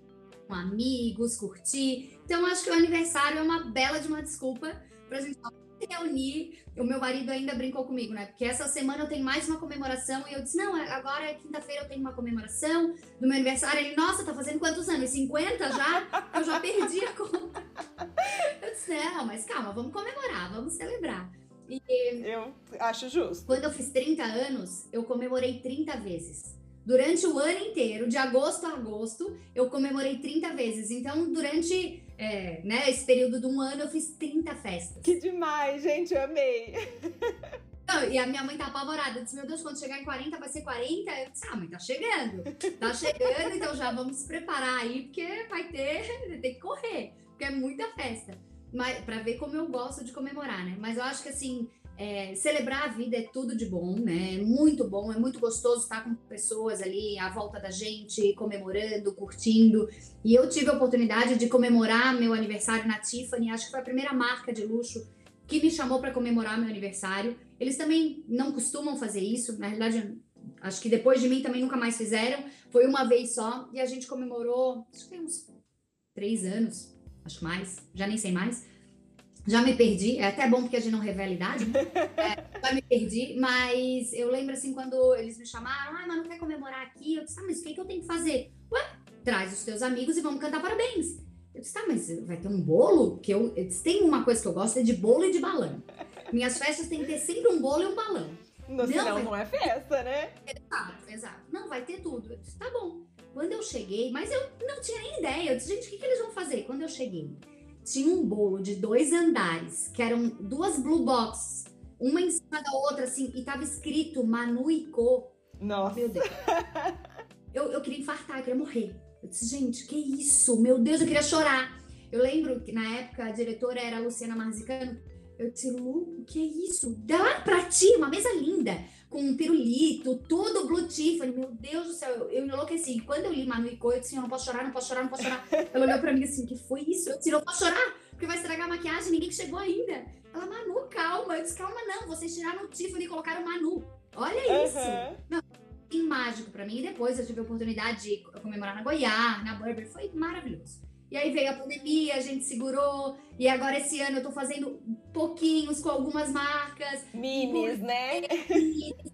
com 0.48 0.54
amigos, 0.54 1.38
curtir. 1.38 2.20
Então, 2.26 2.46
acho 2.46 2.64
que 2.64 2.70
o 2.70 2.74
aniversário 2.74 3.40
é 3.40 3.42
uma 3.42 3.72
bela 3.72 4.00
de 4.00 4.08
uma 4.08 4.22
desculpa 4.22 4.82
pra 5.08 5.22
gente 5.22 5.38
reunir. 5.86 6.64
O 6.78 6.84
meu 6.84 7.00
marido 7.00 7.30
ainda 7.32 7.54
brincou 7.54 7.86
comigo, 7.86 8.14
né? 8.14 8.28
Porque 8.28 8.46
essa 8.46 8.68
semana 8.68 9.04
eu 9.04 9.08
tenho 9.08 9.24
mais 9.24 9.48
uma 9.48 9.60
comemoração. 9.60 10.24
E 10.28 10.34
eu 10.34 10.42
disse: 10.42 10.58
não, 10.58 10.76
agora 10.76 11.26
é 11.26 11.34
quinta-feira 11.34 11.84
eu 11.84 11.88
tenho 11.88 12.02
uma 12.02 12.14
comemoração 12.14 12.94
do 13.20 13.28
meu 13.28 13.34
aniversário. 13.34 13.80
Ele, 13.80 13.96
nossa, 13.96 14.26
tá 14.26 14.34
fazendo 14.34 14.60
quantos 14.60 14.88
anos? 14.90 15.10
50 15.10 15.72
já? 15.72 16.30
Eu 16.34 16.44
já 16.44 16.60
perdi 16.60 17.04
a 17.06 17.14
conta. 17.14 17.64
Eu 18.62 18.72
disse: 18.72 18.90
não, 18.92 19.26
mas 19.26 19.46
calma, 19.46 19.72
vamos 19.72 19.94
comemorar, 19.94 20.52
vamos 20.52 20.74
celebrar. 20.74 21.32
E 21.70 21.82
eu 22.24 22.54
acho 22.80 23.10
justo. 23.10 23.46
Quando 23.46 23.66
eu 23.66 23.72
fiz 23.72 23.90
30 23.90 24.24
anos, 24.24 24.88
eu 24.92 25.04
comemorei 25.04 25.60
30 25.60 25.98
vezes. 25.98 26.56
Durante 26.88 27.28
o 27.28 27.38
ano 27.38 27.60
inteiro, 27.66 28.08
de 28.08 28.16
agosto 28.16 28.66
a 28.66 28.70
agosto, 28.70 29.38
eu 29.54 29.70
comemorei 29.70 30.20
30 30.20 30.54
vezes. 30.54 30.90
Então, 30.90 31.34
durante 31.34 32.02
é, 32.18 32.62
né, 32.64 32.90
esse 32.90 33.06
período 33.06 33.42
de 33.42 33.46
um 33.46 33.60
ano, 33.60 33.82
eu 33.82 33.90
fiz 33.90 34.16
30 34.18 34.56
festas. 34.56 35.04
Que 35.04 35.20
demais, 35.20 35.84
gente, 35.84 36.14
eu 36.14 36.24
amei. 36.24 36.74
Não, 37.86 38.10
e 38.10 38.18
a 38.18 38.26
minha 38.26 38.42
mãe 38.42 38.58
tá 38.58 38.68
apavorada. 38.68 39.20
Eu 39.20 39.26
disse, 39.26 39.36
meu 39.36 39.46
Deus, 39.46 39.62
quando 39.62 39.78
chegar 39.78 40.00
em 40.00 40.06
40 40.06 40.40
vai 40.40 40.48
ser 40.48 40.62
40? 40.62 41.12
Eu 41.12 41.30
disse, 41.30 41.48
ah, 41.50 41.58
mãe, 41.58 41.68
tá 41.68 41.78
chegando. 41.78 42.44
Tá 42.80 42.94
chegando, 42.94 43.56
então 43.56 43.76
já 43.76 43.92
vamos 43.92 44.16
se 44.16 44.26
preparar 44.26 44.80
aí, 44.80 45.04
porque 45.04 45.46
vai 45.50 45.68
ter, 45.68 46.40
tem 46.40 46.54
que 46.54 46.62
correr. 46.62 47.12
Porque 47.32 47.44
é 47.44 47.52
muita 47.52 47.86
festa. 47.96 48.38
Mas, 48.74 49.04
pra 49.04 49.20
ver 49.20 49.38
como 49.38 49.56
eu 49.58 49.68
gosto 49.68 50.06
de 50.06 50.14
comemorar, 50.14 50.64
né? 50.64 50.78
Mas 50.80 50.96
eu 50.96 51.04
acho 51.04 51.22
que, 51.22 51.30
assim, 51.30 51.70
é, 51.98 52.36
celebrar 52.36 52.84
a 52.84 52.88
vida 52.90 53.18
é 53.18 53.24
tudo 53.24 53.58
de 53.58 53.66
bom, 53.66 53.96
né? 53.96 54.36
É 54.36 54.42
muito 54.44 54.88
bom, 54.88 55.12
é 55.12 55.18
muito 55.18 55.40
gostoso 55.40 55.82
estar 55.82 56.04
com 56.04 56.14
pessoas 56.14 56.80
ali 56.80 57.18
à 57.18 57.30
volta 57.30 57.60
da 57.60 57.72
gente, 57.72 58.34
comemorando, 58.36 59.16
curtindo. 59.16 59.90
E 60.24 60.36
eu 60.36 60.48
tive 60.48 60.70
a 60.70 60.74
oportunidade 60.74 61.38
de 61.38 61.48
comemorar 61.50 62.14
meu 62.14 62.34
aniversário 62.34 62.88
na 62.88 63.00
Tiffany, 63.00 63.50
acho 63.50 63.66
que 63.66 63.72
foi 63.72 63.80
a 63.80 63.84
primeira 63.84 64.14
marca 64.14 64.54
de 64.54 64.64
luxo 64.64 65.08
que 65.48 65.60
me 65.60 65.72
chamou 65.72 66.00
para 66.00 66.12
comemorar 66.12 66.60
meu 66.60 66.70
aniversário. 66.70 67.36
Eles 67.60 67.78
também 67.78 68.24
não 68.28 68.52
costumam 68.52 68.96
fazer 68.96 69.22
isso, 69.22 69.58
na 69.58 69.68
realidade, 69.68 70.16
acho 70.62 70.80
que 70.80 70.90
depois 70.90 71.20
de 71.20 71.28
mim 71.28 71.42
também 71.42 71.64
nunca 71.64 71.78
mais 71.78 71.98
fizeram. 71.98 72.44
Foi 72.70 72.86
uma 72.86 73.06
vez 73.06 73.34
só 73.34 73.68
e 73.74 73.80
a 73.80 73.86
gente 73.88 74.06
comemorou, 74.06 74.86
acho 74.94 75.06
que 75.06 75.10
tem 75.10 75.22
uns 75.22 75.48
três 76.14 76.46
anos, 76.46 76.96
acho 77.26 77.44
mais, 77.44 77.78
já 77.96 78.06
nem 78.06 78.18
sei 78.18 78.32
mais 78.32 78.77
já 79.48 79.62
me 79.62 79.76
perdi, 79.76 80.18
é 80.18 80.28
até 80.28 80.48
bom 80.48 80.62
porque 80.62 80.76
a 80.76 80.80
gente 80.80 80.92
não 80.92 81.00
revela 81.00 81.30
a 81.30 81.34
idade, 81.34 81.66
né? 81.66 81.80
é, 82.18 82.60
já 82.62 82.74
me 82.74 82.82
perdi, 82.82 83.38
mas 83.40 84.12
eu 84.12 84.30
lembro 84.30 84.54
assim, 84.54 84.74
quando 84.74 85.16
eles 85.16 85.38
me 85.38 85.46
chamaram, 85.46 85.96
ah, 85.98 86.06
mas 86.06 86.18
não 86.18 86.26
quer 86.26 86.38
comemorar 86.38 86.86
aqui? 86.86 87.16
Eu 87.16 87.24
disse, 87.24 87.40
ah, 87.40 87.44
mas 87.48 87.60
o 87.60 87.64
que, 87.64 87.74
que 87.74 87.80
eu 87.80 87.86
tenho 87.86 88.02
que 88.02 88.08
fazer? 88.08 88.52
Ué, 88.70 88.82
traz 89.24 89.54
os 89.54 89.64
teus 89.64 89.82
amigos 89.82 90.18
e 90.18 90.22
vamos 90.22 90.42
cantar 90.42 90.62
parabéns. 90.62 91.26
Eu 91.56 91.62
disse, 91.62 91.74
tá, 91.74 91.86
mas 91.88 92.08
vai 92.26 92.36
ter 92.36 92.50
um 92.50 92.62
bolo? 92.62 93.20
Que 93.20 93.34
eu, 93.34 93.54
eu 93.56 93.66
disse, 93.66 93.82
tem 93.82 94.04
uma 94.04 94.24
coisa 94.24 94.42
que 94.42 94.48
eu 94.48 94.54
gosto, 94.54 94.80
é 94.80 94.84
de 94.84 94.94
bolo 94.94 95.24
e 95.24 95.32
de 95.32 95.40
balão. 95.40 95.82
Minhas 96.32 96.58
festas 96.58 96.90
tem 96.90 97.00
que 97.00 97.06
ter 97.06 97.20
sempre 97.20 97.48
um 97.48 97.62
bolo 97.62 97.84
e 97.84 97.86
um 97.86 97.96
balão. 97.96 98.30
Não, 98.68 98.76
não 98.76 98.88
senão 98.88 99.14
vai... 99.14 99.24
não 99.24 99.36
é 99.36 99.46
festa, 99.46 100.04
né? 100.04 100.34
Exato, 100.46 101.10
exato. 101.10 101.42
Não, 101.54 101.70
vai 101.70 101.86
ter 101.86 102.02
tudo. 102.02 102.34
Eu 102.34 102.38
disse, 102.38 102.58
tá 102.58 102.70
bom. 102.70 103.02
Quando 103.34 103.54
eu 103.54 103.64
cheguei, 103.64 104.12
mas 104.12 104.30
eu 104.30 104.42
não 104.68 104.82
tinha 104.82 105.02
nem 105.02 105.20
ideia. 105.20 105.52
Eu 105.52 105.56
disse, 105.56 105.74
gente, 105.74 105.88
o 105.88 105.90
que, 105.92 105.98
que 105.98 106.06
eles 106.06 106.20
vão 106.20 106.32
fazer? 106.32 106.64
Quando 106.64 106.82
eu 106.82 106.90
cheguei, 106.90 107.32
tinha 107.92 108.14
um 108.14 108.26
bolo 108.26 108.60
de 108.60 108.76
dois 108.76 109.14
andares, 109.14 109.88
que 109.88 110.02
eram 110.02 110.30
duas 110.30 110.78
blue 110.78 111.06
boxes, 111.06 111.66
uma 112.00 112.22
em 112.22 112.30
cima 112.30 112.62
da 112.62 112.72
outra, 112.74 113.06
assim, 113.06 113.32
e 113.34 113.44
tava 113.44 113.64
escrito 113.64 114.26
Manu 114.26 114.70
e 114.70 114.88
Co. 114.88 115.32
Nossa. 115.60 115.96
Meu 115.96 116.10
Deus. 116.10 116.26
Eu, 117.54 117.72
eu 117.72 117.82
queria 117.82 118.00
infartar, 118.00 118.38
eu 118.38 118.44
queria 118.44 118.60
morrer. 118.60 118.96
Eu 119.24 119.30
disse, 119.30 119.48
gente, 119.48 119.88
que 119.88 119.96
isso? 119.96 120.62
Meu 120.62 120.78
Deus, 120.78 121.02
eu 121.02 121.08
queria 121.08 121.24
chorar. 121.24 121.82
Eu 122.12 122.22
lembro 122.22 122.60
que 122.60 122.72
na 122.72 122.98
época 122.98 123.24
a 123.24 123.32
diretora 123.32 123.80
era 123.80 123.98
a 123.98 124.00
Luciana 124.00 124.36
Marzicano. 124.36 125.00
Eu 125.40 125.52
disse, 125.52 125.72
Lu, 125.72 126.20
o 126.20 126.26
que 126.26 126.40
é 126.40 126.66
isso? 126.68 126.96
Dá 127.00 127.42
pra 127.42 127.66
ti, 127.66 127.88
uma 127.96 128.10
mesa 128.10 128.32
linda 128.34 128.78
com 129.10 129.22
um 129.22 129.38
pirulito, 129.38 130.18
tudo 130.28 130.68
Blue 130.68 130.88
Tiffany. 130.88 131.32
Meu 131.32 131.52
Deus 131.52 131.88
do 131.88 131.94
céu, 131.94 132.10
eu, 132.12 132.30
eu 132.30 132.46
enlouqueci. 132.46 133.02
Quando 133.02 133.26
eu 133.26 133.34
li 133.34 133.46
Manu 133.46 133.68
e 133.68 133.78
Co, 133.78 133.92
eu 133.92 134.00
disse, 134.00 134.16
eu 134.16 134.22
não 134.22 134.30
posso 134.30 134.46
chorar, 134.46 134.64
não 134.64 134.72
posso 134.72 134.88
chorar, 134.88 135.04
não 135.04 135.10
posso 135.10 135.24
chorar. 135.24 135.48
Ela 135.74 135.86
olhou 135.86 136.00
pra 136.00 136.14
mim 136.14 136.24
assim, 136.24 136.46
que 136.46 136.58
foi 136.58 136.82
isso? 136.82 137.10
Eu 137.10 137.18
disse, 137.18 137.32
não 137.32 137.42
posso 137.42 137.66
chorar, 137.66 137.96
porque 138.12 138.26
vai 138.26 138.38
estragar 138.38 138.66
a 138.66 138.70
maquiagem, 138.70 139.12
ninguém 139.12 139.32
chegou 139.32 139.60
ainda. 139.60 140.06
Ela, 140.34 140.46
Manu, 140.46 140.88
calma. 140.90 141.38
Eu 141.38 141.44
disse, 141.44 141.58
calma 141.58 141.80
não, 141.86 142.08
vocês 142.08 142.36
tiraram 142.36 142.66
o 142.66 142.68
Tiffany 142.68 143.06
e 143.06 143.08
colocaram 143.08 143.44
Manu. 143.44 143.84
Olha 144.16 144.66
isso. 144.66 144.78
Uhum. 144.78 145.18
Não, 145.30 145.42
mágico 146.08 146.52
para 146.52 146.66
mim. 146.66 146.80
E 146.80 146.82
depois 146.82 147.20
eu 147.20 147.26
tive 147.26 147.40
a 147.40 147.44
oportunidade 147.44 148.04
de 148.04 148.18
comemorar 148.42 148.76
na 148.76 148.84
Goiás, 148.84 149.44
na 149.44 149.56
Burberry. 149.56 149.86
Foi 149.86 150.10
maravilhoso. 150.14 150.87
E 151.10 151.16
aí 151.16 151.32
veio 151.32 151.52
a 151.52 151.54
pandemia, 151.54 152.16
a 152.16 152.20
gente 152.20 152.44
segurou. 152.44 153.18
E 153.40 153.48
agora 153.48 153.78
esse 153.78 154.02
ano 154.02 154.18
eu 154.18 154.24
tô 154.24 154.32
fazendo 154.32 154.82
pouquinhos 155.14 155.80
com 155.80 155.90
algumas 155.90 156.32
marcas. 156.32 157.06
Minis, 157.14 157.80
né? 157.80 158.22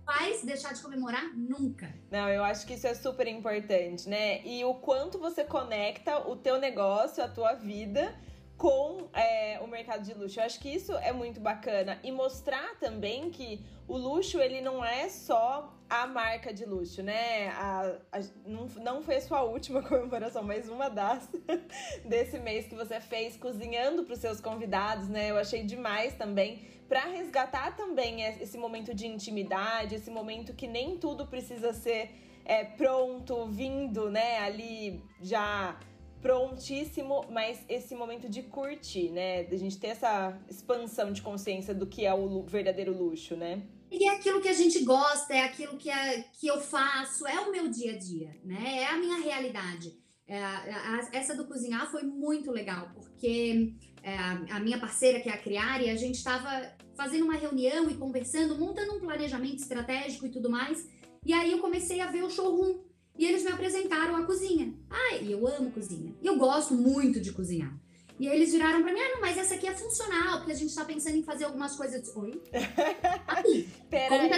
Faz 0.05 0.43
deixar 0.43 0.73
de 0.73 0.81
comemorar? 0.81 1.35
Nunca. 1.35 1.93
Não, 2.09 2.27
eu 2.29 2.43
acho 2.43 2.65
que 2.65 2.73
isso 2.73 2.87
é 2.87 2.93
super 2.95 3.27
importante, 3.27 4.09
né? 4.09 4.43
E 4.43 4.63
o 4.65 4.73
quanto 4.75 5.19
você 5.19 5.43
conecta 5.43 6.27
o 6.27 6.35
teu 6.35 6.59
negócio, 6.59 7.23
a 7.23 7.27
tua 7.27 7.53
vida 7.53 8.15
com 8.63 9.09
é, 9.11 9.59
o 9.59 9.67
mercado 9.67 10.05
de 10.05 10.13
luxo. 10.13 10.39
Eu 10.39 10.45
acho 10.45 10.57
que 10.57 10.69
isso 10.69 10.93
é 10.93 11.11
muito 11.11 11.37
bacana 11.41 11.99
e 12.01 12.13
mostrar 12.13 12.79
também 12.79 13.29
que 13.29 13.61
o 13.85 13.97
luxo 13.97 14.39
ele 14.39 14.61
não 14.61 14.85
é 14.85 15.09
só 15.09 15.77
a 15.89 16.07
marca 16.07 16.53
de 16.53 16.63
luxo, 16.63 17.03
né? 17.03 17.49
A, 17.49 17.93
a, 18.09 18.19
não, 18.45 18.67
não 18.81 19.03
foi 19.03 19.17
a 19.17 19.21
sua 19.21 19.41
última 19.43 19.83
comemoração, 19.83 20.43
mas 20.43 20.69
uma 20.69 20.87
das 20.89 21.29
desse 22.07 22.39
mês 22.39 22.65
que 22.65 22.73
você 22.73 23.01
fez 23.01 23.35
cozinhando 23.35 24.05
para 24.05 24.13
os 24.13 24.19
seus 24.19 24.39
convidados, 24.39 25.09
né? 25.09 25.31
Eu 25.31 25.37
achei 25.37 25.65
demais 25.65 26.13
também 26.13 26.65
para 26.87 27.01
resgatar 27.01 27.75
também 27.75 28.21
esse 28.23 28.57
momento 28.57 28.95
de 28.95 29.05
intimidade, 29.05 29.95
esse 29.95 30.09
momento 30.09 30.53
que 30.53 30.67
nem 30.67 30.97
tudo 30.97 31.27
precisa 31.27 31.73
ser 31.73 32.11
é, 32.45 32.63
pronto, 32.63 33.45
vindo, 33.47 34.09
né? 34.09 34.39
Ali 34.39 35.03
já 35.19 35.77
prontíssimo, 36.23 37.25
mas 37.29 37.59
esse 37.67 37.93
momento 37.93 38.29
de 38.29 38.41
curtir, 38.41 39.09
né? 39.09 39.43
De 39.43 39.53
a 39.55 39.59
gente 39.59 39.77
ter 39.77 39.87
essa 39.87 40.39
expansão 40.49 41.11
de 41.11 41.21
consciência 41.21 41.75
do 41.75 41.85
que 41.85 42.05
é 42.05 42.13
o 42.13 42.43
verdadeiro 42.43 42.97
luxo, 42.97 43.35
né? 43.35 43.61
E 43.91 44.07
é 44.07 44.15
aquilo 44.15 44.41
que 44.41 44.47
a 44.47 44.53
gente 44.53 44.83
gosta, 44.85 45.33
é 45.33 45.41
aquilo 45.41 45.77
que, 45.77 45.89
é, 45.89 46.23
que 46.33 46.47
eu 46.47 46.59
faço, 46.59 47.27
é 47.27 47.39
o 47.41 47.51
meu 47.51 47.67
dia 47.67 47.93
a 47.93 47.97
dia, 47.97 48.35
né? 48.43 48.77
É 48.77 48.85
a 48.87 48.97
minha 48.97 49.19
realidade. 49.19 50.01
É, 50.25 50.41
a, 50.41 51.09
essa 51.11 51.35
do 51.35 51.45
cozinhar 51.45 51.91
foi 51.91 52.03
muito 52.03 52.49
legal, 52.49 52.89
porque 52.95 53.75
é, 54.01 54.15
a 54.49 54.59
minha 54.61 54.79
parceira, 54.79 55.19
que 55.19 55.29
é 55.29 55.33
a 55.33 55.37
Criari, 55.37 55.89
a 55.89 55.95
gente 55.95 56.15
estava 56.15 56.73
fazendo 56.95 57.25
uma 57.25 57.35
reunião 57.35 57.89
e 57.89 57.95
conversando, 57.95 58.57
montando 58.57 58.95
um 58.95 58.99
planejamento 58.99 59.57
estratégico 59.57 60.25
e 60.25 60.31
tudo 60.31 60.49
mais. 60.49 60.89
E 61.25 61.33
aí 61.33 61.51
eu 61.51 61.59
comecei 61.59 61.99
a 61.99 62.07
ver 62.07 62.23
o 62.23 62.29
showroom 62.29 62.79
e 63.17 63.25
eles 63.25 63.43
me 63.43 63.51
apresentaram 63.51 64.15
a 64.15 64.25
cozinha. 64.25 64.73
Ah, 64.89 65.15
e 65.15 65.31
eu 65.31 65.47
amo 65.47 65.71
cozinha. 65.71 66.13
E 66.21 66.25
eu 66.25 66.37
gosto 66.37 66.73
muito 66.73 67.19
de 67.19 67.31
cozinhar. 67.31 67.77
E 68.19 68.27
aí 68.27 68.35
eles 68.35 68.51
viraram 68.51 68.81
para 68.83 68.93
mim, 68.93 68.99
ah, 68.99 69.09
não, 69.15 69.21
mas 69.21 69.37
essa 69.37 69.55
aqui 69.55 69.67
é 69.67 69.73
funcional, 69.73 70.37
porque 70.37 70.51
a 70.51 70.55
gente 70.55 70.73
tá 70.73 70.85
pensando 70.85 71.17
em 71.17 71.23
fazer 71.23 71.45
algumas 71.45 71.75
coisas. 71.75 72.15
Oi? 72.15 72.41
Aí, 73.27 73.67
peraí, 73.89 74.29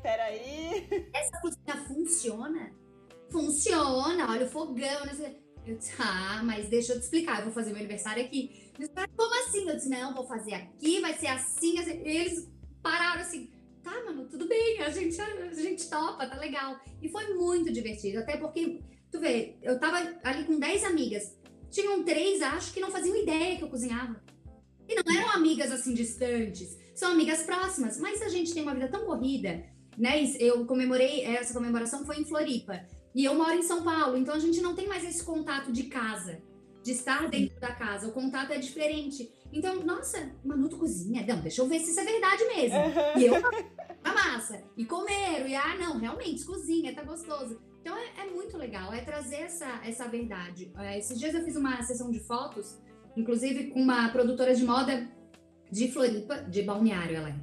peraí. 0.00 1.08
Essa 1.12 1.40
cozinha 1.40 1.84
funciona? 1.88 2.72
Funciona, 3.30 4.30
olha 4.30 4.46
o 4.46 4.48
fogão, 4.48 5.04
né? 5.06 5.36
Eu 5.66 5.76
disse, 5.76 5.92
ah, 5.98 6.40
mas 6.44 6.68
deixa 6.68 6.92
eu 6.92 7.00
te 7.00 7.02
explicar, 7.02 7.38
eu 7.38 7.46
vou 7.46 7.52
fazer 7.52 7.70
meu 7.70 7.80
aniversário 7.80 8.24
aqui. 8.24 8.70
Eles 8.78 8.88
falaram, 8.94 9.12
como 9.16 9.46
assim? 9.46 9.68
Eu 9.68 9.74
disse, 9.74 9.88
não, 9.88 10.14
vou 10.14 10.26
fazer 10.26 10.54
aqui, 10.54 11.00
vai 11.00 11.14
ser 11.14 11.26
assim, 11.26 11.78
assim. 11.80 12.02
E 12.04 12.16
eles 12.16 12.48
pararam 12.80 13.20
assim, 13.20 13.50
tá, 13.86 14.02
mano, 14.04 14.26
tudo 14.28 14.48
bem, 14.48 14.82
a 14.82 14.90
gente, 14.90 15.20
a 15.20 15.54
gente 15.54 15.88
topa, 15.88 16.26
tá 16.26 16.36
legal. 16.38 16.80
E 17.00 17.08
foi 17.08 17.34
muito 17.34 17.72
divertido, 17.72 18.18
até 18.18 18.36
porque, 18.36 18.80
tu 19.12 19.20
vê, 19.20 19.56
eu 19.62 19.78
tava 19.78 19.96
ali 20.24 20.44
com 20.44 20.58
10 20.58 20.82
amigas, 20.82 21.38
tinham 21.70 22.02
três, 22.02 22.42
acho, 22.42 22.74
que 22.74 22.80
não 22.80 22.90
faziam 22.90 23.14
ideia 23.14 23.56
que 23.56 23.62
eu 23.62 23.70
cozinhava. 23.70 24.20
E 24.88 24.94
não 24.96 25.16
eram 25.16 25.30
amigas 25.30 25.70
assim 25.70 25.94
distantes, 25.94 26.76
são 26.96 27.12
amigas 27.12 27.44
próximas, 27.44 27.98
mas 28.00 28.20
a 28.22 28.28
gente 28.28 28.52
tem 28.52 28.62
uma 28.62 28.74
vida 28.74 28.88
tão 28.88 29.04
corrida, 29.04 29.64
né? 29.96 30.24
Eu 30.40 30.66
comemorei, 30.66 31.22
essa 31.24 31.54
comemoração 31.54 32.04
foi 32.04 32.18
em 32.18 32.24
Floripa, 32.24 32.84
e 33.14 33.24
eu 33.24 33.34
moro 33.34 33.54
em 33.54 33.62
São 33.62 33.84
Paulo, 33.84 34.16
então 34.16 34.34
a 34.34 34.40
gente 34.40 34.60
não 34.60 34.74
tem 34.74 34.88
mais 34.88 35.04
esse 35.04 35.22
contato 35.24 35.70
de 35.70 35.84
casa, 35.84 36.42
de 36.82 36.92
estar 36.92 37.28
dentro 37.28 37.58
da 37.60 37.72
casa, 37.72 38.08
o 38.08 38.12
contato 38.12 38.52
é 38.52 38.58
diferente. 38.58 39.30
Então, 39.52 39.84
nossa, 39.84 40.30
Manu, 40.44 40.68
tu 40.68 40.76
cozinha? 40.76 41.24
Não, 41.26 41.40
deixa 41.40 41.62
eu 41.62 41.68
ver 41.68 41.80
se 41.80 41.90
isso 41.90 42.00
é 42.00 42.04
verdade 42.04 42.44
mesmo. 42.44 42.78
Uhum. 42.78 43.20
E 43.20 43.26
eu 43.26 43.34
a 44.06 44.14
massa, 44.14 44.62
e 44.76 44.84
comer, 44.84 45.48
e 45.48 45.54
ah, 45.54 45.76
não, 45.76 45.98
realmente, 45.98 46.44
cozinha, 46.44 46.94
tá 46.94 47.02
gostoso. 47.02 47.60
Então 47.80 47.96
é, 47.96 48.22
é 48.24 48.30
muito 48.30 48.56
legal, 48.56 48.92
é 48.92 49.00
trazer 49.00 49.36
essa, 49.36 49.80
essa 49.84 50.08
verdade. 50.08 50.72
É, 50.78 50.98
esses 50.98 51.18
dias 51.18 51.34
eu 51.34 51.44
fiz 51.44 51.56
uma 51.56 51.82
sessão 51.82 52.10
de 52.10 52.20
fotos, 52.20 52.78
inclusive 53.16 53.70
com 53.70 53.80
uma 53.80 54.08
produtora 54.10 54.54
de 54.54 54.64
moda 54.64 55.08
de 55.70 55.90
Floripa, 55.90 56.36
de 56.42 56.62
Balneário, 56.62 57.16
ela 57.16 57.30
é. 57.30 57.36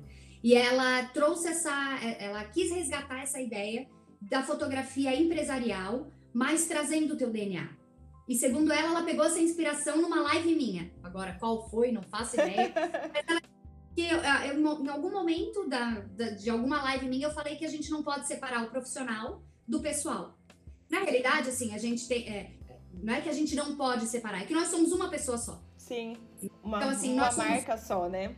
E 0.44 0.56
ela 0.56 1.04
trouxe 1.08 1.48
essa, 1.48 2.00
é, 2.02 2.26
ela 2.26 2.44
quis 2.46 2.72
resgatar 2.72 3.22
essa 3.22 3.42
ideia 3.42 3.88
da 4.22 4.44
fotografia 4.44 5.16
empresarial, 5.16 6.12
mas 6.34 6.66
trazendo 6.66 7.13
o 7.13 7.18
teu 7.18 7.30
DNA. 7.30 7.70
E 8.27 8.36
segundo 8.36 8.71
ela, 8.71 8.89
ela 8.89 9.03
pegou 9.03 9.25
essa 9.25 9.39
inspiração 9.39 10.01
numa 10.01 10.21
live 10.21 10.55
minha. 10.55 10.91
Agora, 11.03 11.36
qual 11.39 11.69
foi? 11.69 11.91
Não 11.91 12.01
faço 12.03 12.36
ideia. 12.36 12.73
Mas 13.13 13.23
ela, 13.27 13.41
que 13.93 14.01
eu, 14.01 14.19
eu, 14.19 14.83
em 14.83 14.89
algum 14.89 15.12
momento 15.12 15.67
da, 15.67 15.99
da, 15.99 16.29
de 16.31 16.49
alguma 16.49 16.81
live 16.83 17.07
minha, 17.07 17.27
eu 17.27 17.33
falei 17.33 17.55
que 17.55 17.65
a 17.65 17.69
gente 17.69 17.91
não 17.91 18.01
pode 18.01 18.27
separar 18.27 18.63
o 18.63 18.69
profissional 18.69 19.43
do 19.67 19.81
pessoal. 19.81 20.38
Na 20.89 20.99
realidade, 20.99 21.49
assim, 21.49 21.73
a 21.73 21.77
gente 21.77 22.07
tem. 22.07 22.29
É, 22.29 22.53
não 22.93 23.13
é 23.13 23.21
que 23.21 23.29
a 23.29 23.33
gente 23.33 23.55
não 23.55 23.75
pode 23.75 24.05
separar, 24.05 24.41
é 24.41 24.45
que 24.45 24.53
nós 24.53 24.67
somos 24.69 24.91
uma 24.91 25.09
pessoa 25.09 25.38
só. 25.38 25.62
Sim. 25.77 26.15
Uma, 26.63 26.77
então, 26.77 26.89
assim, 26.89 27.13
uma 27.13 27.31
marca 27.31 27.77
só, 27.77 28.07
né? 28.07 28.36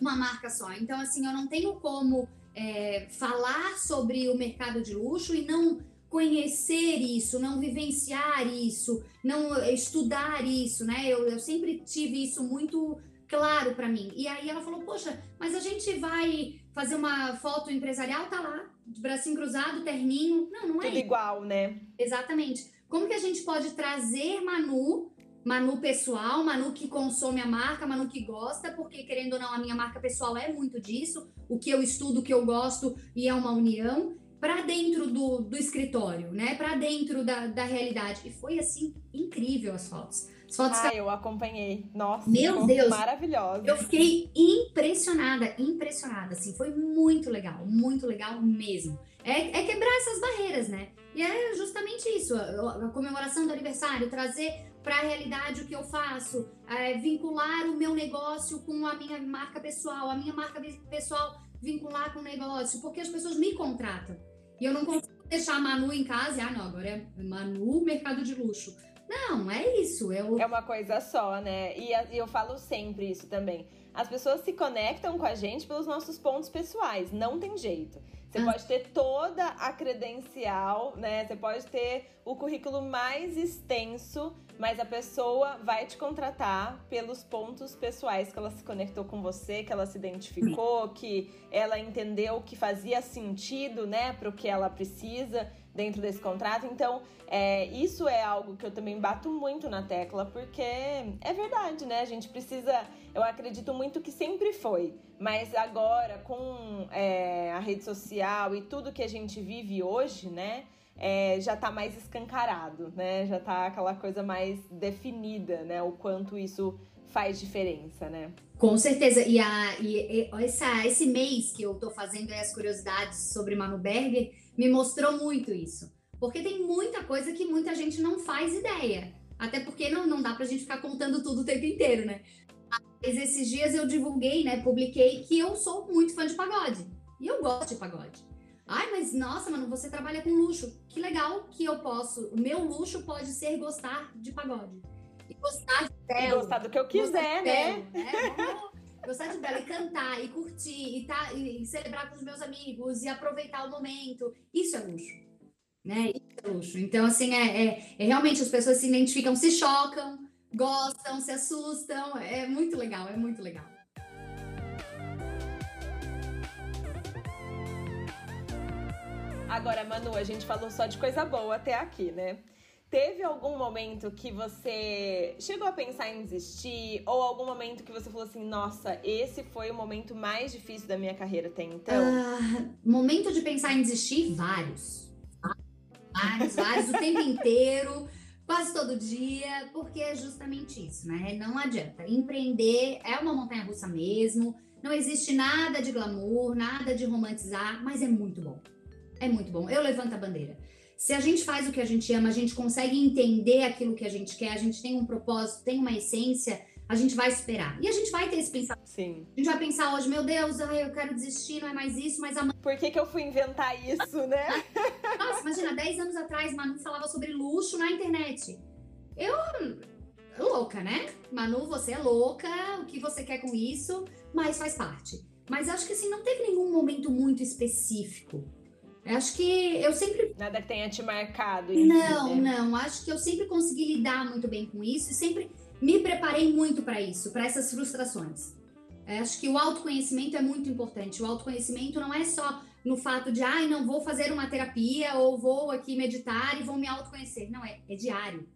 uma 0.00 0.16
marca 0.16 0.50
só. 0.50 0.72
Então, 0.72 1.00
assim, 1.00 1.26
eu 1.26 1.32
não 1.32 1.46
tenho 1.46 1.74
como 1.74 2.28
é, 2.54 3.06
falar 3.10 3.78
sobre 3.78 4.28
o 4.28 4.36
mercado 4.36 4.82
de 4.82 4.94
luxo 4.94 5.34
e 5.34 5.44
não 5.44 5.80
conhecer 6.14 6.94
isso, 7.00 7.40
não 7.40 7.58
vivenciar 7.58 8.46
isso, 8.46 9.02
não 9.24 9.60
estudar 9.64 10.46
isso, 10.46 10.84
né? 10.84 11.08
Eu, 11.08 11.26
eu 11.26 11.40
sempre 11.40 11.82
tive 11.84 12.22
isso 12.22 12.40
muito 12.44 12.96
claro 13.26 13.74
para 13.74 13.88
mim. 13.88 14.12
E 14.14 14.28
aí 14.28 14.48
ela 14.48 14.62
falou: 14.62 14.82
Poxa, 14.82 15.20
mas 15.40 15.56
a 15.56 15.58
gente 15.58 15.98
vai 15.98 16.60
fazer 16.72 16.94
uma 16.94 17.34
foto 17.38 17.68
empresarial, 17.68 18.26
tá 18.26 18.40
lá, 18.40 18.64
de 18.86 19.00
bracinho 19.00 19.34
cruzado, 19.34 19.82
terninho. 19.82 20.48
Não, 20.52 20.68
não 20.68 20.82
é. 20.82 20.86
Tudo 20.86 20.98
igual, 20.98 21.42
né? 21.42 21.80
Exatamente. 21.98 22.70
Como 22.88 23.08
que 23.08 23.14
a 23.14 23.18
gente 23.18 23.42
pode 23.42 23.72
trazer 23.72 24.40
Manu, 24.40 25.10
Manu 25.44 25.78
pessoal, 25.78 26.44
Manu 26.44 26.70
que 26.70 26.86
consome 26.86 27.40
a 27.40 27.46
marca, 27.46 27.88
Manu 27.88 28.06
que 28.06 28.22
gosta, 28.22 28.70
porque 28.70 29.02
querendo 29.02 29.32
ou 29.32 29.40
não, 29.40 29.52
a 29.52 29.58
minha 29.58 29.74
marca 29.74 29.98
pessoal 29.98 30.36
é 30.36 30.52
muito 30.52 30.80
disso, 30.80 31.28
o 31.48 31.58
que 31.58 31.70
eu 31.70 31.82
estudo, 31.82 32.20
o 32.20 32.22
que 32.22 32.32
eu 32.32 32.46
gosto 32.46 32.96
e 33.16 33.26
é 33.26 33.34
uma 33.34 33.50
união 33.50 34.14
para 34.44 34.60
dentro 34.60 35.06
do, 35.06 35.38
do 35.38 35.56
escritório, 35.56 36.30
né? 36.30 36.54
Para 36.54 36.74
dentro 36.74 37.24
da, 37.24 37.46
da 37.46 37.64
realidade. 37.64 38.20
E 38.26 38.30
foi 38.30 38.58
assim 38.58 38.94
incrível 39.10 39.72
as 39.72 39.88
fotos. 39.88 40.28
As 40.46 40.54
fotos 40.54 40.80
ah, 40.80 40.94
eu 40.94 41.08
acompanhei. 41.08 41.90
Nossa, 41.94 42.28
meu 42.28 42.66
Deus, 42.66 42.90
maravilhosa. 42.90 43.66
Eu 43.66 43.78
fiquei 43.78 44.30
impressionada, 44.36 45.54
impressionada. 45.58 46.34
Assim, 46.34 46.54
foi 46.58 46.68
muito 46.68 47.30
legal, 47.30 47.64
muito 47.64 48.06
legal 48.06 48.38
mesmo. 48.42 49.00
É, 49.24 49.60
é 49.60 49.64
quebrar 49.64 49.90
essas 49.96 50.20
barreiras, 50.20 50.68
né? 50.68 50.90
E 51.14 51.22
é 51.22 51.54
justamente 51.56 52.06
isso, 52.10 52.36
a, 52.36 52.84
a 52.84 52.88
comemoração 52.90 53.46
do 53.46 53.52
aniversário, 53.54 54.10
trazer 54.10 54.52
para 54.82 54.96
a 54.96 55.00
realidade 55.00 55.62
o 55.62 55.66
que 55.66 55.74
eu 55.74 55.84
faço, 55.84 56.50
é, 56.68 56.98
vincular 56.98 57.64
o 57.70 57.78
meu 57.78 57.94
negócio 57.94 58.60
com 58.60 58.86
a 58.86 58.94
minha 58.94 59.18
marca 59.22 59.58
pessoal, 59.58 60.10
a 60.10 60.14
minha 60.14 60.34
marca 60.34 60.60
pessoal 60.90 61.40
vincular 61.62 62.12
com 62.12 62.20
o 62.20 62.22
negócio, 62.22 62.82
porque 62.82 63.00
as 63.00 63.08
pessoas 63.08 63.38
me 63.38 63.54
contratam. 63.54 64.33
E 64.60 64.64
eu 64.64 64.72
não 64.72 64.84
consigo 64.84 65.24
deixar 65.28 65.56
a 65.56 65.60
Manu 65.60 65.92
em 65.92 66.04
casa 66.04 66.38
e, 66.38 66.40
ah, 66.40 66.50
não, 66.50 66.66
agora 66.66 66.88
é 66.88 67.22
Manu 67.22 67.82
mercado 67.82 68.22
de 68.22 68.34
luxo. 68.34 68.76
Não, 69.08 69.50
é 69.50 69.80
isso. 69.80 70.12
Eu... 70.12 70.38
É 70.38 70.46
uma 70.46 70.62
coisa 70.62 71.00
só, 71.00 71.40
né? 71.40 71.76
E 71.78 71.92
eu 72.16 72.26
falo 72.26 72.58
sempre 72.58 73.10
isso 73.10 73.26
também. 73.28 73.68
As 73.92 74.08
pessoas 74.08 74.40
se 74.40 74.52
conectam 74.52 75.18
com 75.18 75.24
a 75.24 75.34
gente 75.34 75.66
pelos 75.66 75.86
nossos 75.86 76.18
pontos 76.18 76.48
pessoais, 76.48 77.12
não 77.12 77.38
tem 77.38 77.56
jeito. 77.56 78.00
Você 78.28 78.38
ah. 78.38 78.44
pode 78.44 78.66
ter 78.66 78.88
toda 78.88 79.46
a 79.46 79.72
credencial, 79.72 80.96
né? 80.96 81.24
Você 81.24 81.36
pode 81.36 81.66
ter 81.66 82.18
o 82.24 82.34
currículo 82.34 82.82
mais 82.82 83.36
extenso, 83.36 84.34
mas 84.58 84.78
a 84.78 84.84
pessoa 84.84 85.58
vai 85.62 85.86
te 85.86 85.96
contratar 85.96 86.84
pelos 86.88 87.22
pontos 87.22 87.74
pessoais 87.74 88.32
que 88.32 88.38
ela 88.38 88.50
se 88.50 88.62
conectou 88.62 89.04
com 89.04 89.20
você, 89.20 89.62
que 89.62 89.72
ela 89.72 89.86
se 89.86 89.98
identificou, 89.98 90.88
que 90.90 91.32
ela 91.50 91.78
entendeu 91.78 92.40
que 92.40 92.56
fazia 92.56 93.02
sentido, 93.02 93.86
né, 93.86 94.12
para 94.12 94.28
o 94.28 94.32
que 94.32 94.48
ela 94.48 94.70
precisa 94.70 95.50
dentro 95.74 96.00
desse 96.00 96.20
contrato. 96.20 96.66
Então, 96.66 97.02
é, 97.26 97.66
isso 97.66 98.06
é 98.08 98.22
algo 98.22 98.56
que 98.56 98.64
eu 98.64 98.70
também 98.70 99.00
bato 99.00 99.28
muito 99.28 99.68
na 99.68 99.82
tecla, 99.82 100.24
porque 100.26 100.62
é 100.62 101.32
verdade, 101.34 101.84
né? 101.84 102.00
A 102.00 102.04
gente 102.04 102.28
precisa. 102.28 102.84
Eu 103.12 103.22
acredito 103.22 103.74
muito 103.74 104.00
que 104.00 104.12
sempre 104.12 104.52
foi, 104.52 104.94
mas 105.18 105.54
agora 105.54 106.18
com 106.18 106.86
é, 106.92 107.52
a 107.52 107.58
rede 107.58 107.82
social 107.82 108.54
e 108.54 108.62
tudo 108.62 108.92
que 108.92 109.02
a 109.02 109.08
gente 109.08 109.40
vive 109.40 109.82
hoje, 109.82 110.28
né? 110.28 110.64
É, 110.96 111.40
já 111.40 111.56
tá 111.56 111.70
mais 111.70 111.96
escancarado, 111.96 112.92
né? 112.96 113.26
Já 113.26 113.40
tá 113.40 113.66
aquela 113.66 113.94
coisa 113.94 114.22
mais 114.22 114.58
definida, 114.70 115.62
né? 115.62 115.82
O 115.82 115.92
quanto 115.92 116.38
isso 116.38 116.78
faz 117.06 117.38
diferença, 117.38 118.08
né? 118.08 118.32
Com 118.58 118.76
certeza. 118.78 119.22
E, 119.22 119.38
a, 119.38 119.80
e, 119.80 119.96
e 119.96 120.30
essa, 120.44 120.86
esse 120.86 121.06
mês 121.06 121.52
que 121.52 121.62
eu 121.62 121.74
tô 121.74 121.90
fazendo 121.90 122.32
as 122.32 122.52
curiosidades 122.54 123.32
sobre 123.32 123.54
Manu 123.54 123.78
Berger 123.78 124.32
me 124.56 124.68
mostrou 124.68 125.18
muito 125.18 125.52
isso. 125.52 125.92
Porque 126.18 126.42
tem 126.42 126.64
muita 126.64 127.04
coisa 127.04 127.32
que 127.32 127.44
muita 127.44 127.74
gente 127.74 128.00
não 128.00 128.18
faz 128.20 128.54
ideia. 128.54 129.12
Até 129.38 129.60
porque 129.60 129.90
não, 129.90 130.06
não 130.06 130.22
dá 130.22 130.34
pra 130.34 130.46
gente 130.46 130.62
ficar 130.62 130.78
contando 130.78 131.22
tudo 131.22 131.42
o 131.42 131.44
tempo 131.44 131.64
inteiro, 131.64 132.06
né? 132.06 132.22
Mas 133.02 133.16
esses 133.16 133.48
dias 133.48 133.74
eu 133.74 133.86
divulguei, 133.86 134.42
né? 134.44 134.62
Publiquei 134.62 135.22
que 135.24 135.38
eu 135.38 135.54
sou 135.56 135.86
muito 135.86 136.14
fã 136.14 136.26
de 136.26 136.34
pagode. 136.34 136.86
E 137.20 137.26
eu 137.26 137.42
gosto 137.42 137.70
de 137.70 137.76
pagode. 137.76 138.24
Ai, 138.66 138.90
mas 138.90 139.12
nossa, 139.12 139.50
mano, 139.50 139.68
você 139.68 139.90
trabalha 139.90 140.22
com 140.22 140.30
luxo. 140.30 140.80
Que 140.88 141.00
legal 141.00 141.44
que 141.50 141.64
eu 141.64 141.78
posso. 141.80 142.28
O 142.28 142.40
meu 142.40 142.64
luxo 142.64 143.02
pode 143.02 143.28
ser 143.28 143.58
gostar 143.58 144.10
de 144.14 144.32
pagode. 144.32 144.80
E 145.28 145.34
gostar 145.34 145.84
de 145.84 145.94
belo. 146.06 146.26
E 146.26 146.40
gostar 146.40 146.58
do 146.58 146.70
que 146.70 146.78
eu 146.78 146.88
quiser, 146.88 147.42
né? 147.42 147.82
Belo, 147.82 147.90
né? 147.92 148.12
gostar 149.06 149.26
de 149.26 149.38
belo 149.38 149.58
e 149.58 149.62
cantar 149.64 150.24
e 150.24 150.28
curtir 150.28 150.98
e, 150.98 151.06
tá, 151.06 151.32
e 151.34 151.66
celebrar 151.66 152.08
com 152.08 152.16
os 152.16 152.22
meus 152.22 152.40
amigos 152.40 153.02
e 153.02 153.08
aproveitar 153.08 153.66
o 153.66 153.70
momento. 153.70 154.32
Isso 154.52 154.76
é 154.76 154.80
luxo. 154.80 155.24
Né? 155.84 156.12
Isso 156.14 156.40
é 156.42 156.48
luxo. 156.48 156.78
Então, 156.78 157.04
assim, 157.04 157.34
é, 157.34 157.66
é, 157.66 157.96
é 157.98 158.06
realmente 158.06 158.40
as 158.40 158.48
pessoas 158.48 158.78
se 158.78 158.88
identificam, 158.88 159.36
se 159.36 159.50
chocam, 159.50 160.26
gostam, 160.54 161.20
se 161.20 161.30
assustam. 161.30 162.16
É 162.16 162.46
muito 162.46 162.78
legal, 162.78 163.08
é 163.08 163.16
muito 163.16 163.42
legal. 163.42 163.73
Agora, 169.54 169.84
Manu, 169.84 170.16
a 170.16 170.24
gente 170.24 170.44
falou 170.44 170.68
só 170.68 170.84
de 170.86 170.98
coisa 170.98 171.24
boa 171.24 171.54
até 171.54 171.74
aqui, 171.74 172.10
né? 172.10 172.38
Teve 172.90 173.22
algum 173.22 173.56
momento 173.56 174.10
que 174.10 174.32
você 174.32 175.36
chegou 175.38 175.68
a 175.68 175.72
pensar 175.72 176.08
em 176.08 176.24
desistir? 176.24 177.04
Ou 177.06 177.22
algum 177.22 177.46
momento 177.46 177.84
que 177.84 177.92
você 177.92 178.10
falou 178.10 178.26
assim, 178.26 178.44
nossa, 178.44 178.98
esse 179.04 179.44
foi 179.44 179.70
o 179.70 179.74
momento 179.74 180.12
mais 180.12 180.50
difícil 180.50 180.88
da 180.88 180.98
minha 180.98 181.14
carreira 181.14 181.46
até 181.46 181.62
então? 181.62 182.02
Uh, 182.02 182.74
momento 182.84 183.32
de 183.32 183.42
pensar 183.42 183.72
em 183.72 183.82
desistir? 183.82 184.34
Vários. 184.34 185.08
Vários, 186.12 186.56
vários, 186.56 186.88
o 186.88 186.92
tempo 186.92 187.20
inteiro, 187.20 188.08
quase 188.44 188.74
todo 188.74 188.98
dia, 188.98 189.70
porque 189.72 190.00
é 190.00 190.16
justamente 190.16 190.84
isso, 190.84 191.06
né? 191.06 191.34
Não 191.34 191.56
adianta. 191.56 192.04
Empreender 192.08 192.98
é 193.04 193.16
uma 193.20 193.32
montanha 193.32 193.62
russa 193.62 193.86
mesmo. 193.86 194.52
Não 194.82 194.92
existe 194.92 195.32
nada 195.32 195.80
de 195.80 195.92
glamour, 195.92 196.56
nada 196.56 196.92
de 196.92 197.04
romantizar, 197.04 197.84
mas 197.84 198.02
é 198.02 198.08
muito 198.08 198.40
bom. 198.40 198.60
É 199.24 199.28
muito 199.28 199.50
bom. 199.50 199.70
Eu 199.70 199.82
levanto 199.82 200.14
a 200.14 200.18
bandeira. 200.18 200.54
Se 200.98 201.14
a 201.14 201.20
gente 201.20 201.44
faz 201.44 201.66
o 201.66 201.72
que 201.72 201.80
a 201.80 201.84
gente 201.84 202.12
ama, 202.12 202.28
a 202.28 202.32
gente 202.32 202.54
consegue 202.54 203.02
entender 203.02 203.62
aquilo 203.62 203.94
que 203.94 204.04
a 204.04 204.08
gente 204.10 204.36
quer, 204.36 204.52
a 204.52 204.58
gente 204.58 204.82
tem 204.82 204.96
um 204.96 205.06
propósito, 205.06 205.64
tem 205.64 205.78
uma 205.78 205.92
essência, 205.92 206.60
a 206.86 206.94
gente 206.94 207.14
vai 207.14 207.28
esperar. 207.28 207.78
E 207.82 207.88
a 207.88 207.92
gente 207.92 208.10
vai 208.10 208.28
ter 208.28 208.36
esse 208.36 208.50
pensamento. 208.50 208.86
Sim. 208.86 209.26
A 209.34 209.40
gente 209.40 209.46
vai 209.46 209.58
pensar 209.58 209.94
hoje, 209.94 210.08
meu 210.10 210.22
Deus, 210.22 210.60
ai, 210.60 210.84
eu 210.84 210.92
quero 210.92 211.14
desistir, 211.14 211.60
não 211.60 211.68
é 211.68 211.72
mais 211.72 211.96
isso, 211.96 212.20
mas 212.20 212.36
amanhã. 212.36 212.52
Por 212.62 212.76
que, 212.76 212.90
que 212.90 213.00
eu 213.00 213.06
fui 213.06 213.22
inventar 213.22 213.74
isso, 213.82 214.26
né? 214.26 214.62
Nossa, 215.18 215.40
imagina, 215.40 215.74
10 215.74 216.00
anos 216.00 216.16
atrás, 216.16 216.54
Manu 216.54 216.78
falava 216.78 217.08
sobre 217.08 217.32
luxo 217.32 217.78
na 217.78 217.90
internet. 217.90 218.58
Eu. 219.16 219.34
Louca, 220.38 220.82
né? 220.82 221.06
Manu, 221.32 221.66
você 221.66 221.92
é 221.92 221.98
louca, 221.98 222.48
o 222.82 222.84
que 222.84 222.98
você 222.98 223.24
quer 223.24 223.38
com 223.38 223.54
isso, 223.54 224.04
mas 224.34 224.58
faz 224.58 224.74
parte. 224.74 225.24
Mas 225.48 225.68
acho 225.68 225.86
que 225.86 225.92
assim, 225.94 226.10
não 226.10 226.22
teve 226.22 226.42
nenhum 226.42 226.70
momento 226.72 227.10
muito 227.10 227.42
específico 227.42 228.44
Acho 229.06 229.36
que 229.36 229.76
eu 229.76 229.92
sempre. 229.92 230.34
Nada 230.38 230.62
que 230.62 230.68
tenha 230.68 230.88
te 230.88 231.02
marcado. 231.02 231.72
não, 231.74 232.36
né? 232.36 232.56
não. 232.56 232.76
Acho 232.76 233.04
que 233.04 233.12
eu 233.12 233.18
sempre 233.18 233.46
consegui 233.46 233.96
lidar 233.96 234.24
muito 234.30 234.48
bem 234.48 234.66
com 234.66 234.82
isso 234.82 235.10
e 235.10 235.14
sempre 235.14 235.50
me 235.80 235.98
preparei 236.00 236.52
muito 236.52 236.82
para 236.82 237.00
isso, 237.00 237.30
para 237.30 237.44
essas 237.44 237.70
frustrações. 237.70 238.54
Acho 239.06 239.38
que 239.38 239.48
o 239.48 239.58
autoconhecimento 239.58 240.36
é 240.36 240.40
muito 240.40 240.68
importante. 240.70 241.22
O 241.22 241.26
autoconhecimento 241.26 242.00
não 242.00 242.12
é 242.12 242.24
só 242.24 242.62
no 242.84 242.96
fato 242.96 243.30
de, 243.30 243.42
ai, 243.42 243.64
ah, 243.64 243.68
não 243.68 243.86
vou 243.86 244.00
fazer 244.00 244.32
uma 244.32 244.46
terapia 244.46 245.14
ou 245.16 245.38
vou 245.38 245.70
aqui 245.70 245.96
meditar 245.96 246.58
e 246.58 246.62
vou 246.62 246.76
me 246.76 246.86
autoconhecer. 246.86 247.50
Não, 247.50 247.64
é, 247.64 247.80
é 247.88 247.94
diário. 247.94 248.48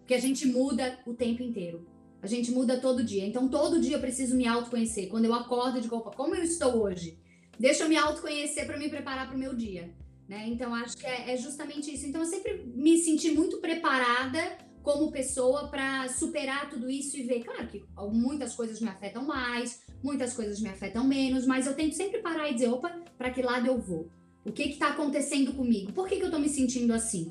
Porque 0.00 0.14
a 0.14 0.20
gente 0.20 0.46
muda 0.46 0.98
o 1.06 1.14
tempo 1.14 1.42
inteiro. 1.42 1.86
A 2.22 2.26
gente 2.26 2.50
muda 2.50 2.78
todo 2.78 3.04
dia. 3.04 3.26
Então, 3.26 3.48
todo 3.48 3.80
dia 3.80 3.96
eu 3.96 4.00
preciso 4.00 4.36
me 4.36 4.46
autoconhecer. 4.46 5.08
Quando 5.08 5.26
eu 5.26 5.34
acordo, 5.34 5.80
digo, 5.80 5.96
opa, 5.96 6.10
como 6.10 6.34
eu 6.34 6.42
estou 6.42 6.82
hoje? 6.82 7.18
Deixa 7.58 7.84
eu 7.84 7.88
me 7.88 7.96
autoconhecer 7.96 8.66
para 8.66 8.76
me 8.76 8.88
preparar 8.88 9.26
para 9.26 9.36
o 9.36 9.38
meu 9.38 9.54
dia. 9.54 9.94
Né? 10.28 10.46
Então, 10.48 10.74
acho 10.74 10.96
que 10.96 11.06
é, 11.06 11.32
é, 11.32 11.36
justamente 11.36 11.92
isso. 11.94 12.06
Então, 12.06 12.22
eu 12.22 12.26
sempre 12.26 12.64
me 12.74 12.96
senti 12.98 13.30
muito 13.30 13.58
preparada 13.58 14.58
como 14.82 15.10
pessoa 15.10 15.68
para 15.68 16.08
superar 16.08 16.68
tudo 16.68 16.90
isso 16.90 17.16
e 17.16 17.22
ver, 17.22 17.42
claro 17.42 17.66
que 17.68 17.82
muitas 18.12 18.54
coisas 18.54 18.80
me 18.80 18.88
afetam 18.88 19.24
mais, 19.24 19.82
muitas 20.02 20.34
coisas 20.34 20.60
me 20.60 20.68
afetam 20.68 21.04
menos, 21.04 21.46
mas 21.46 21.66
eu 21.66 21.74
tento 21.74 21.94
sempre 21.94 22.20
parar 22.20 22.50
e 22.50 22.54
dizer, 22.54 22.68
opa, 22.68 22.90
para 23.16 23.30
que 23.30 23.40
lado 23.40 23.66
eu 23.66 23.78
vou? 23.78 24.10
O 24.44 24.52
que 24.52 24.64
está 24.64 24.88
acontecendo 24.88 25.54
comigo? 25.54 25.92
Por 25.92 26.06
que, 26.06 26.16
que 26.16 26.22
eu 26.22 26.26
estou 26.26 26.40
me 26.40 26.50
sentindo 26.50 26.92
assim? 26.92 27.28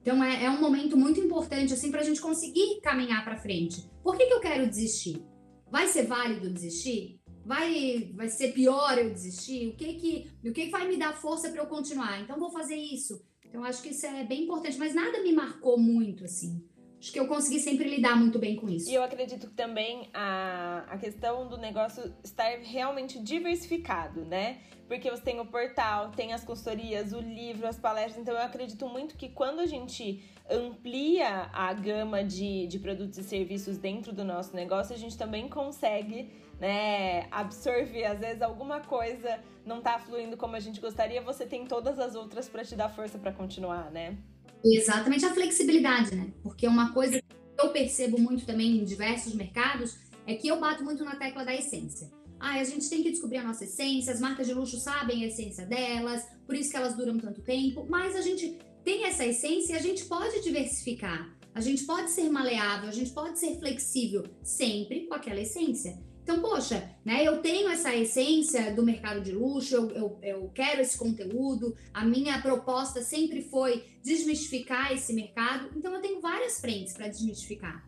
Então, 0.00 0.22
é, 0.22 0.44
é, 0.44 0.50
um 0.50 0.60
momento 0.60 0.96
muito 0.96 1.20
importante, 1.20 1.72
assim, 1.72 1.90
para 1.90 2.00
a 2.00 2.04
gente 2.04 2.20
conseguir 2.20 2.80
caminhar 2.82 3.24
para 3.24 3.36
frente. 3.36 3.86
Por 4.02 4.16
que, 4.16 4.26
que 4.26 4.34
eu 4.34 4.40
quero 4.40 4.66
desistir? 4.66 5.22
Vai 5.70 5.86
ser 5.88 6.04
válido 6.06 6.50
desistir? 6.50 7.20
Vai 7.44 8.10
vai 8.14 8.28
ser 8.28 8.52
pior 8.52 8.96
eu 8.98 9.10
desistir? 9.10 9.68
O 9.68 9.76
que 9.76 9.94
que 9.94 10.30
o 10.48 10.52
que, 10.52 10.66
que 10.66 10.70
vai 10.70 10.88
me 10.88 10.96
dar 10.96 11.12
força 11.12 11.50
para 11.50 11.62
eu 11.62 11.66
continuar? 11.66 12.20
Então 12.20 12.38
vou 12.38 12.50
fazer 12.50 12.76
isso. 12.76 13.24
Então 13.54 13.62
acho 13.64 13.82
que 13.82 13.90
isso 13.90 14.04
é 14.06 14.24
bem 14.24 14.44
importante, 14.44 14.78
mas 14.78 14.94
nada 14.94 15.22
me 15.22 15.32
marcou 15.32 15.78
muito 15.78 16.24
assim. 16.24 16.60
acho 16.98 17.12
que 17.12 17.20
eu 17.20 17.28
consegui 17.28 17.60
sempre 17.60 17.88
lidar 17.88 18.16
muito 18.16 18.36
bem 18.36 18.56
com 18.56 18.68
isso. 18.68 18.90
E 18.90 18.94
eu 18.94 19.02
acredito 19.02 19.46
que 19.46 19.54
também 19.54 20.08
a, 20.12 20.84
a 20.88 20.98
questão 20.98 21.48
do 21.48 21.56
negócio 21.56 22.12
estar 22.24 22.58
realmente 22.62 23.22
diversificado, 23.22 24.24
né? 24.24 24.58
Porque 24.88 25.08
você 25.08 25.22
tem 25.22 25.38
o 25.40 25.46
portal, 25.46 26.10
tem 26.10 26.32
as 26.32 26.44
consultorias, 26.44 27.12
o 27.12 27.20
livro, 27.20 27.66
as 27.66 27.78
palestras. 27.78 28.18
Então 28.18 28.34
eu 28.34 28.42
acredito 28.42 28.88
muito 28.88 29.16
que 29.16 29.28
quando 29.28 29.60
a 29.60 29.66
gente 29.66 30.22
amplia 30.50 31.48
a 31.52 31.72
gama 31.72 32.22
de, 32.24 32.66
de 32.66 32.78
produtos 32.78 33.16
e 33.18 33.22
serviços 33.22 33.78
dentro 33.78 34.12
do 34.12 34.24
nosso 34.24 34.54
negócio, 34.54 34.94
a 34.94 34.98
gente 34.98 35.16
também 35.16 35.48
consegue 35.48 36.30
né, 36.60 37.26
absorver. 37.30 38.04
Às 38.04 38.20
vezes 38.20 38.42
alguma 38.42 38.80
coisa 38.80 39.40
não 39.64 39.80
tá 39.80 39.98
fluindo 39.98 40.36
como 40.36 40.56
a 40.56 40.60
gente 40.60 40.80
gostaria, 40.80 41.22
você 41.22 41.46
tem 41.46 41.66
todas 41.66 41.98
as 41.98 42.14
outras 42.14 42.48
para 42.48 42.64
te 42.64 42.76
dar 42.76 42.88
força 42.88 43.18
para 43.18 43.32
continuar, 43.32 43.90
né? 43.90 44.16
Exatamente 44.64 45.24
a 45.24 45.34
flexibilidade, 45.34 46.14
né? 46.14 46.32
Porque 46.42 46.66
uma 46.66 46.92
coisa 46.92 47.20
que 47.20 47.66
eu 47.66 47.70
percebo 47.70 48.18
muito 48.18 48.46
também 48.46 48.78
em 48.78 48.84
diversos 48.84 49.34
mercados 49.34 49.98
é 50.26 50.34
que 50.34 50.48
eu 50.48 50.58
bato 50.58 50.82
muito 50.82 51.04
na 51.04 51.16
tecla 51.16 51.44
da 51.44 51.54
essência. 51.54 52.10
Ah, 52.40 52.60
a 52.60 52.64
gente 52.64 52.88
tem 52.90 53.02
que 53.02 53.10
descobrir 53.10 53.38
a 53.38 53.42
nossa 53.42 53.64
essência, 53.64 54.12
as 54.12 54.20
marcas 54.20 54.46
de 54.46 54.54
luxo 54.54 54.78
sabem 54.78 55.22
a 55.22 55.28
essência 55.28 55.64
delas, 55.66 56.26
por 56.46 56.54
isso 56.54 56.70
que 56.70 56.76
elas 56.76 56.94
duram 56.94 57.18
tanto 57.18 57.42
tempo, 57.42 57.86
mas 57.88 58.16
a 58.16 58.20
gente 58.20 58.58
tem 58.82 59.04
essa 59.04 59.24
essência 59.24 59.72
e 59.72 59.76
a 59.76 59.80
gente 59.80 60.04
pode 60.04 60.42
diversificar. 60.42 61.34
A 61.54 61.60
gente 61.60 61.84
pode 61.84 62.10
ser 62.10 62.28
maleável, 62.30 62.88
a 62.88 62.92
gente 62.92 63.12
pode 63.12 63.38
ser 63.38 63.58
flexível, 63.58 64.24
sempre 64.42 65.06
com 65.06 65.14
aquela 65.14 65.40
essência. 65.40 65.96
Então, 66.24 66.40
poxa, 66.40 66.90
né, 67.04 67.22
eu 67.22 67.42
tenho 67.42 67.68
essa 67.68 67.94
essência 67.94 68.74
do 68.74 68.82
mercado 68.82 69.20
de 69.20 69.30
luxo, 69.30 69.74
eu, 69.74 69.90
eu, 69.90 70.18
eu 70.22 70.50
quero 70.54 70.80
esse 70.80 70.96
conteúdo, 70.96 71.76
a 71.92 72.02
minha 72.02 72.40
proposta 72.40 73.02
sempre 73.02 73.42
foi 73.42 73.84
desmistificar 74.02 74.90
esse 74.90 75.12
mercado, 75.12 75.68
então 75.76 75.94
eu 75.94 76.00
tenho 76.00 76.22
várias 76.22 76.58
frentes 76.58 76.94
para 76.94 77.08
desmistificar. 77.08 77.86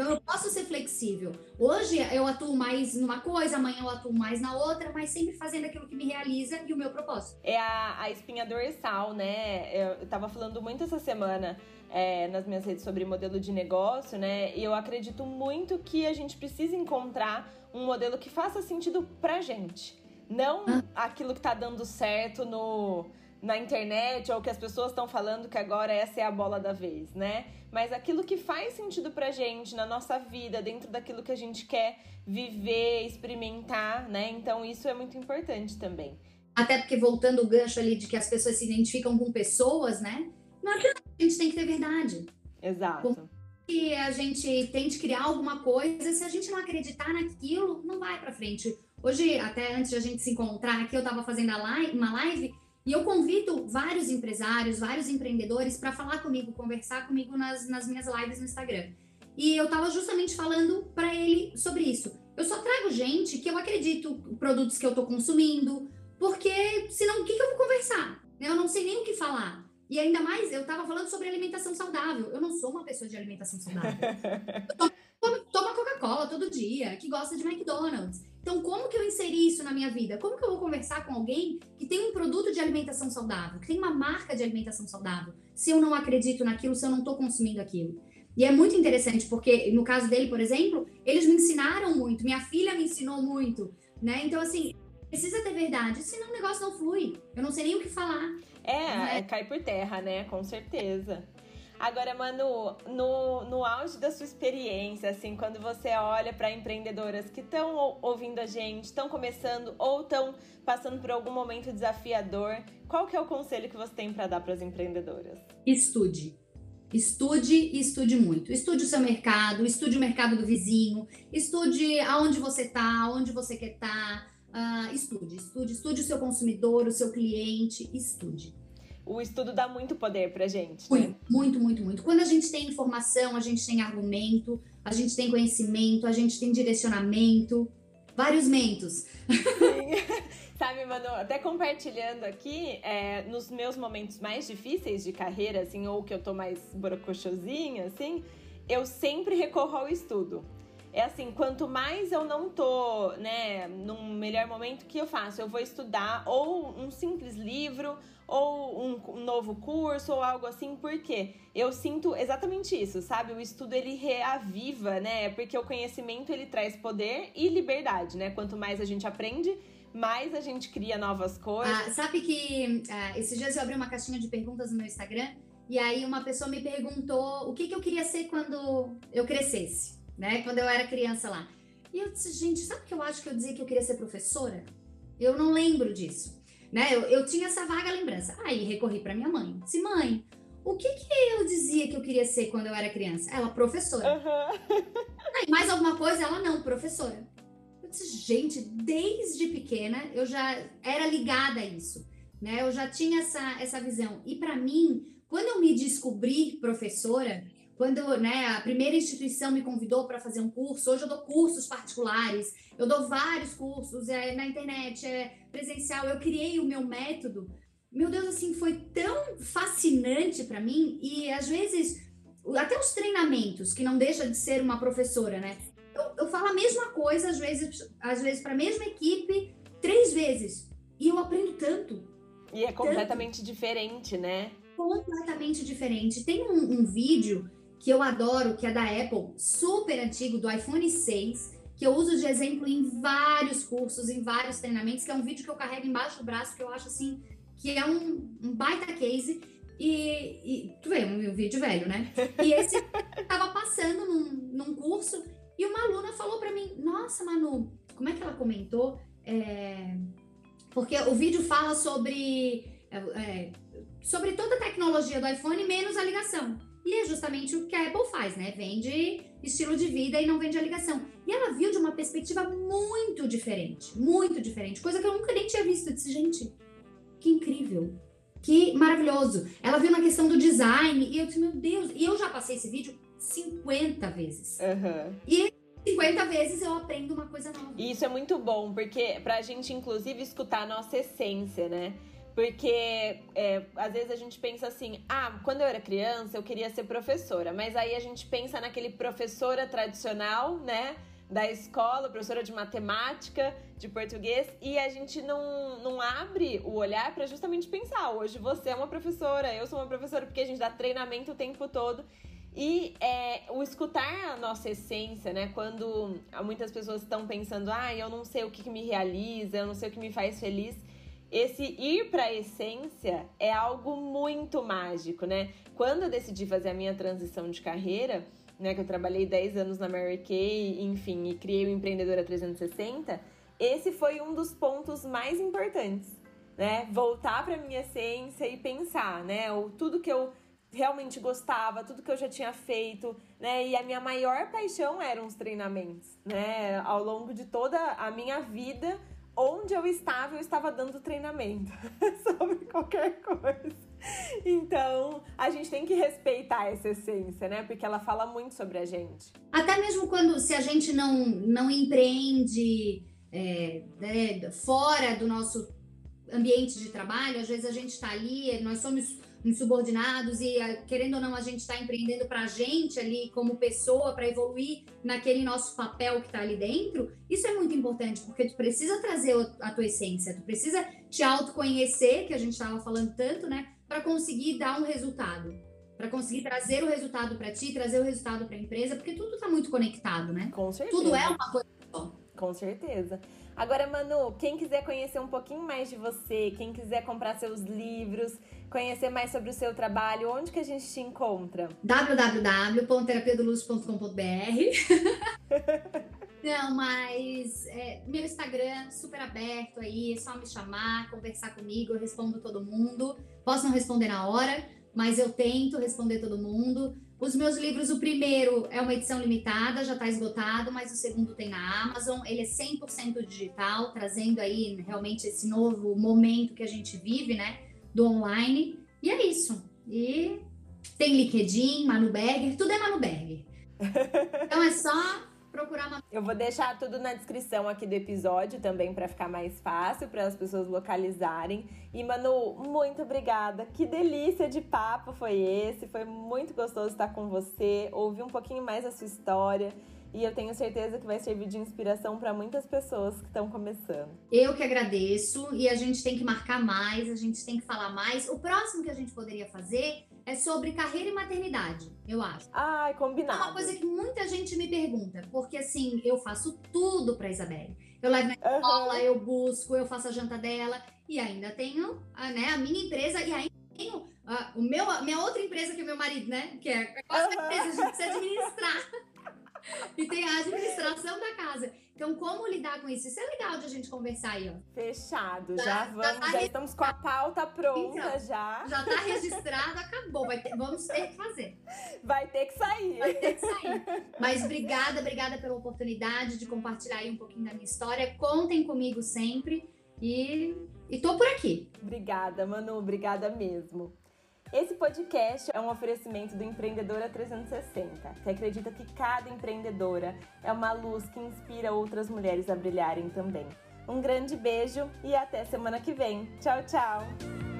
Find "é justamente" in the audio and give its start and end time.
267.02-267.54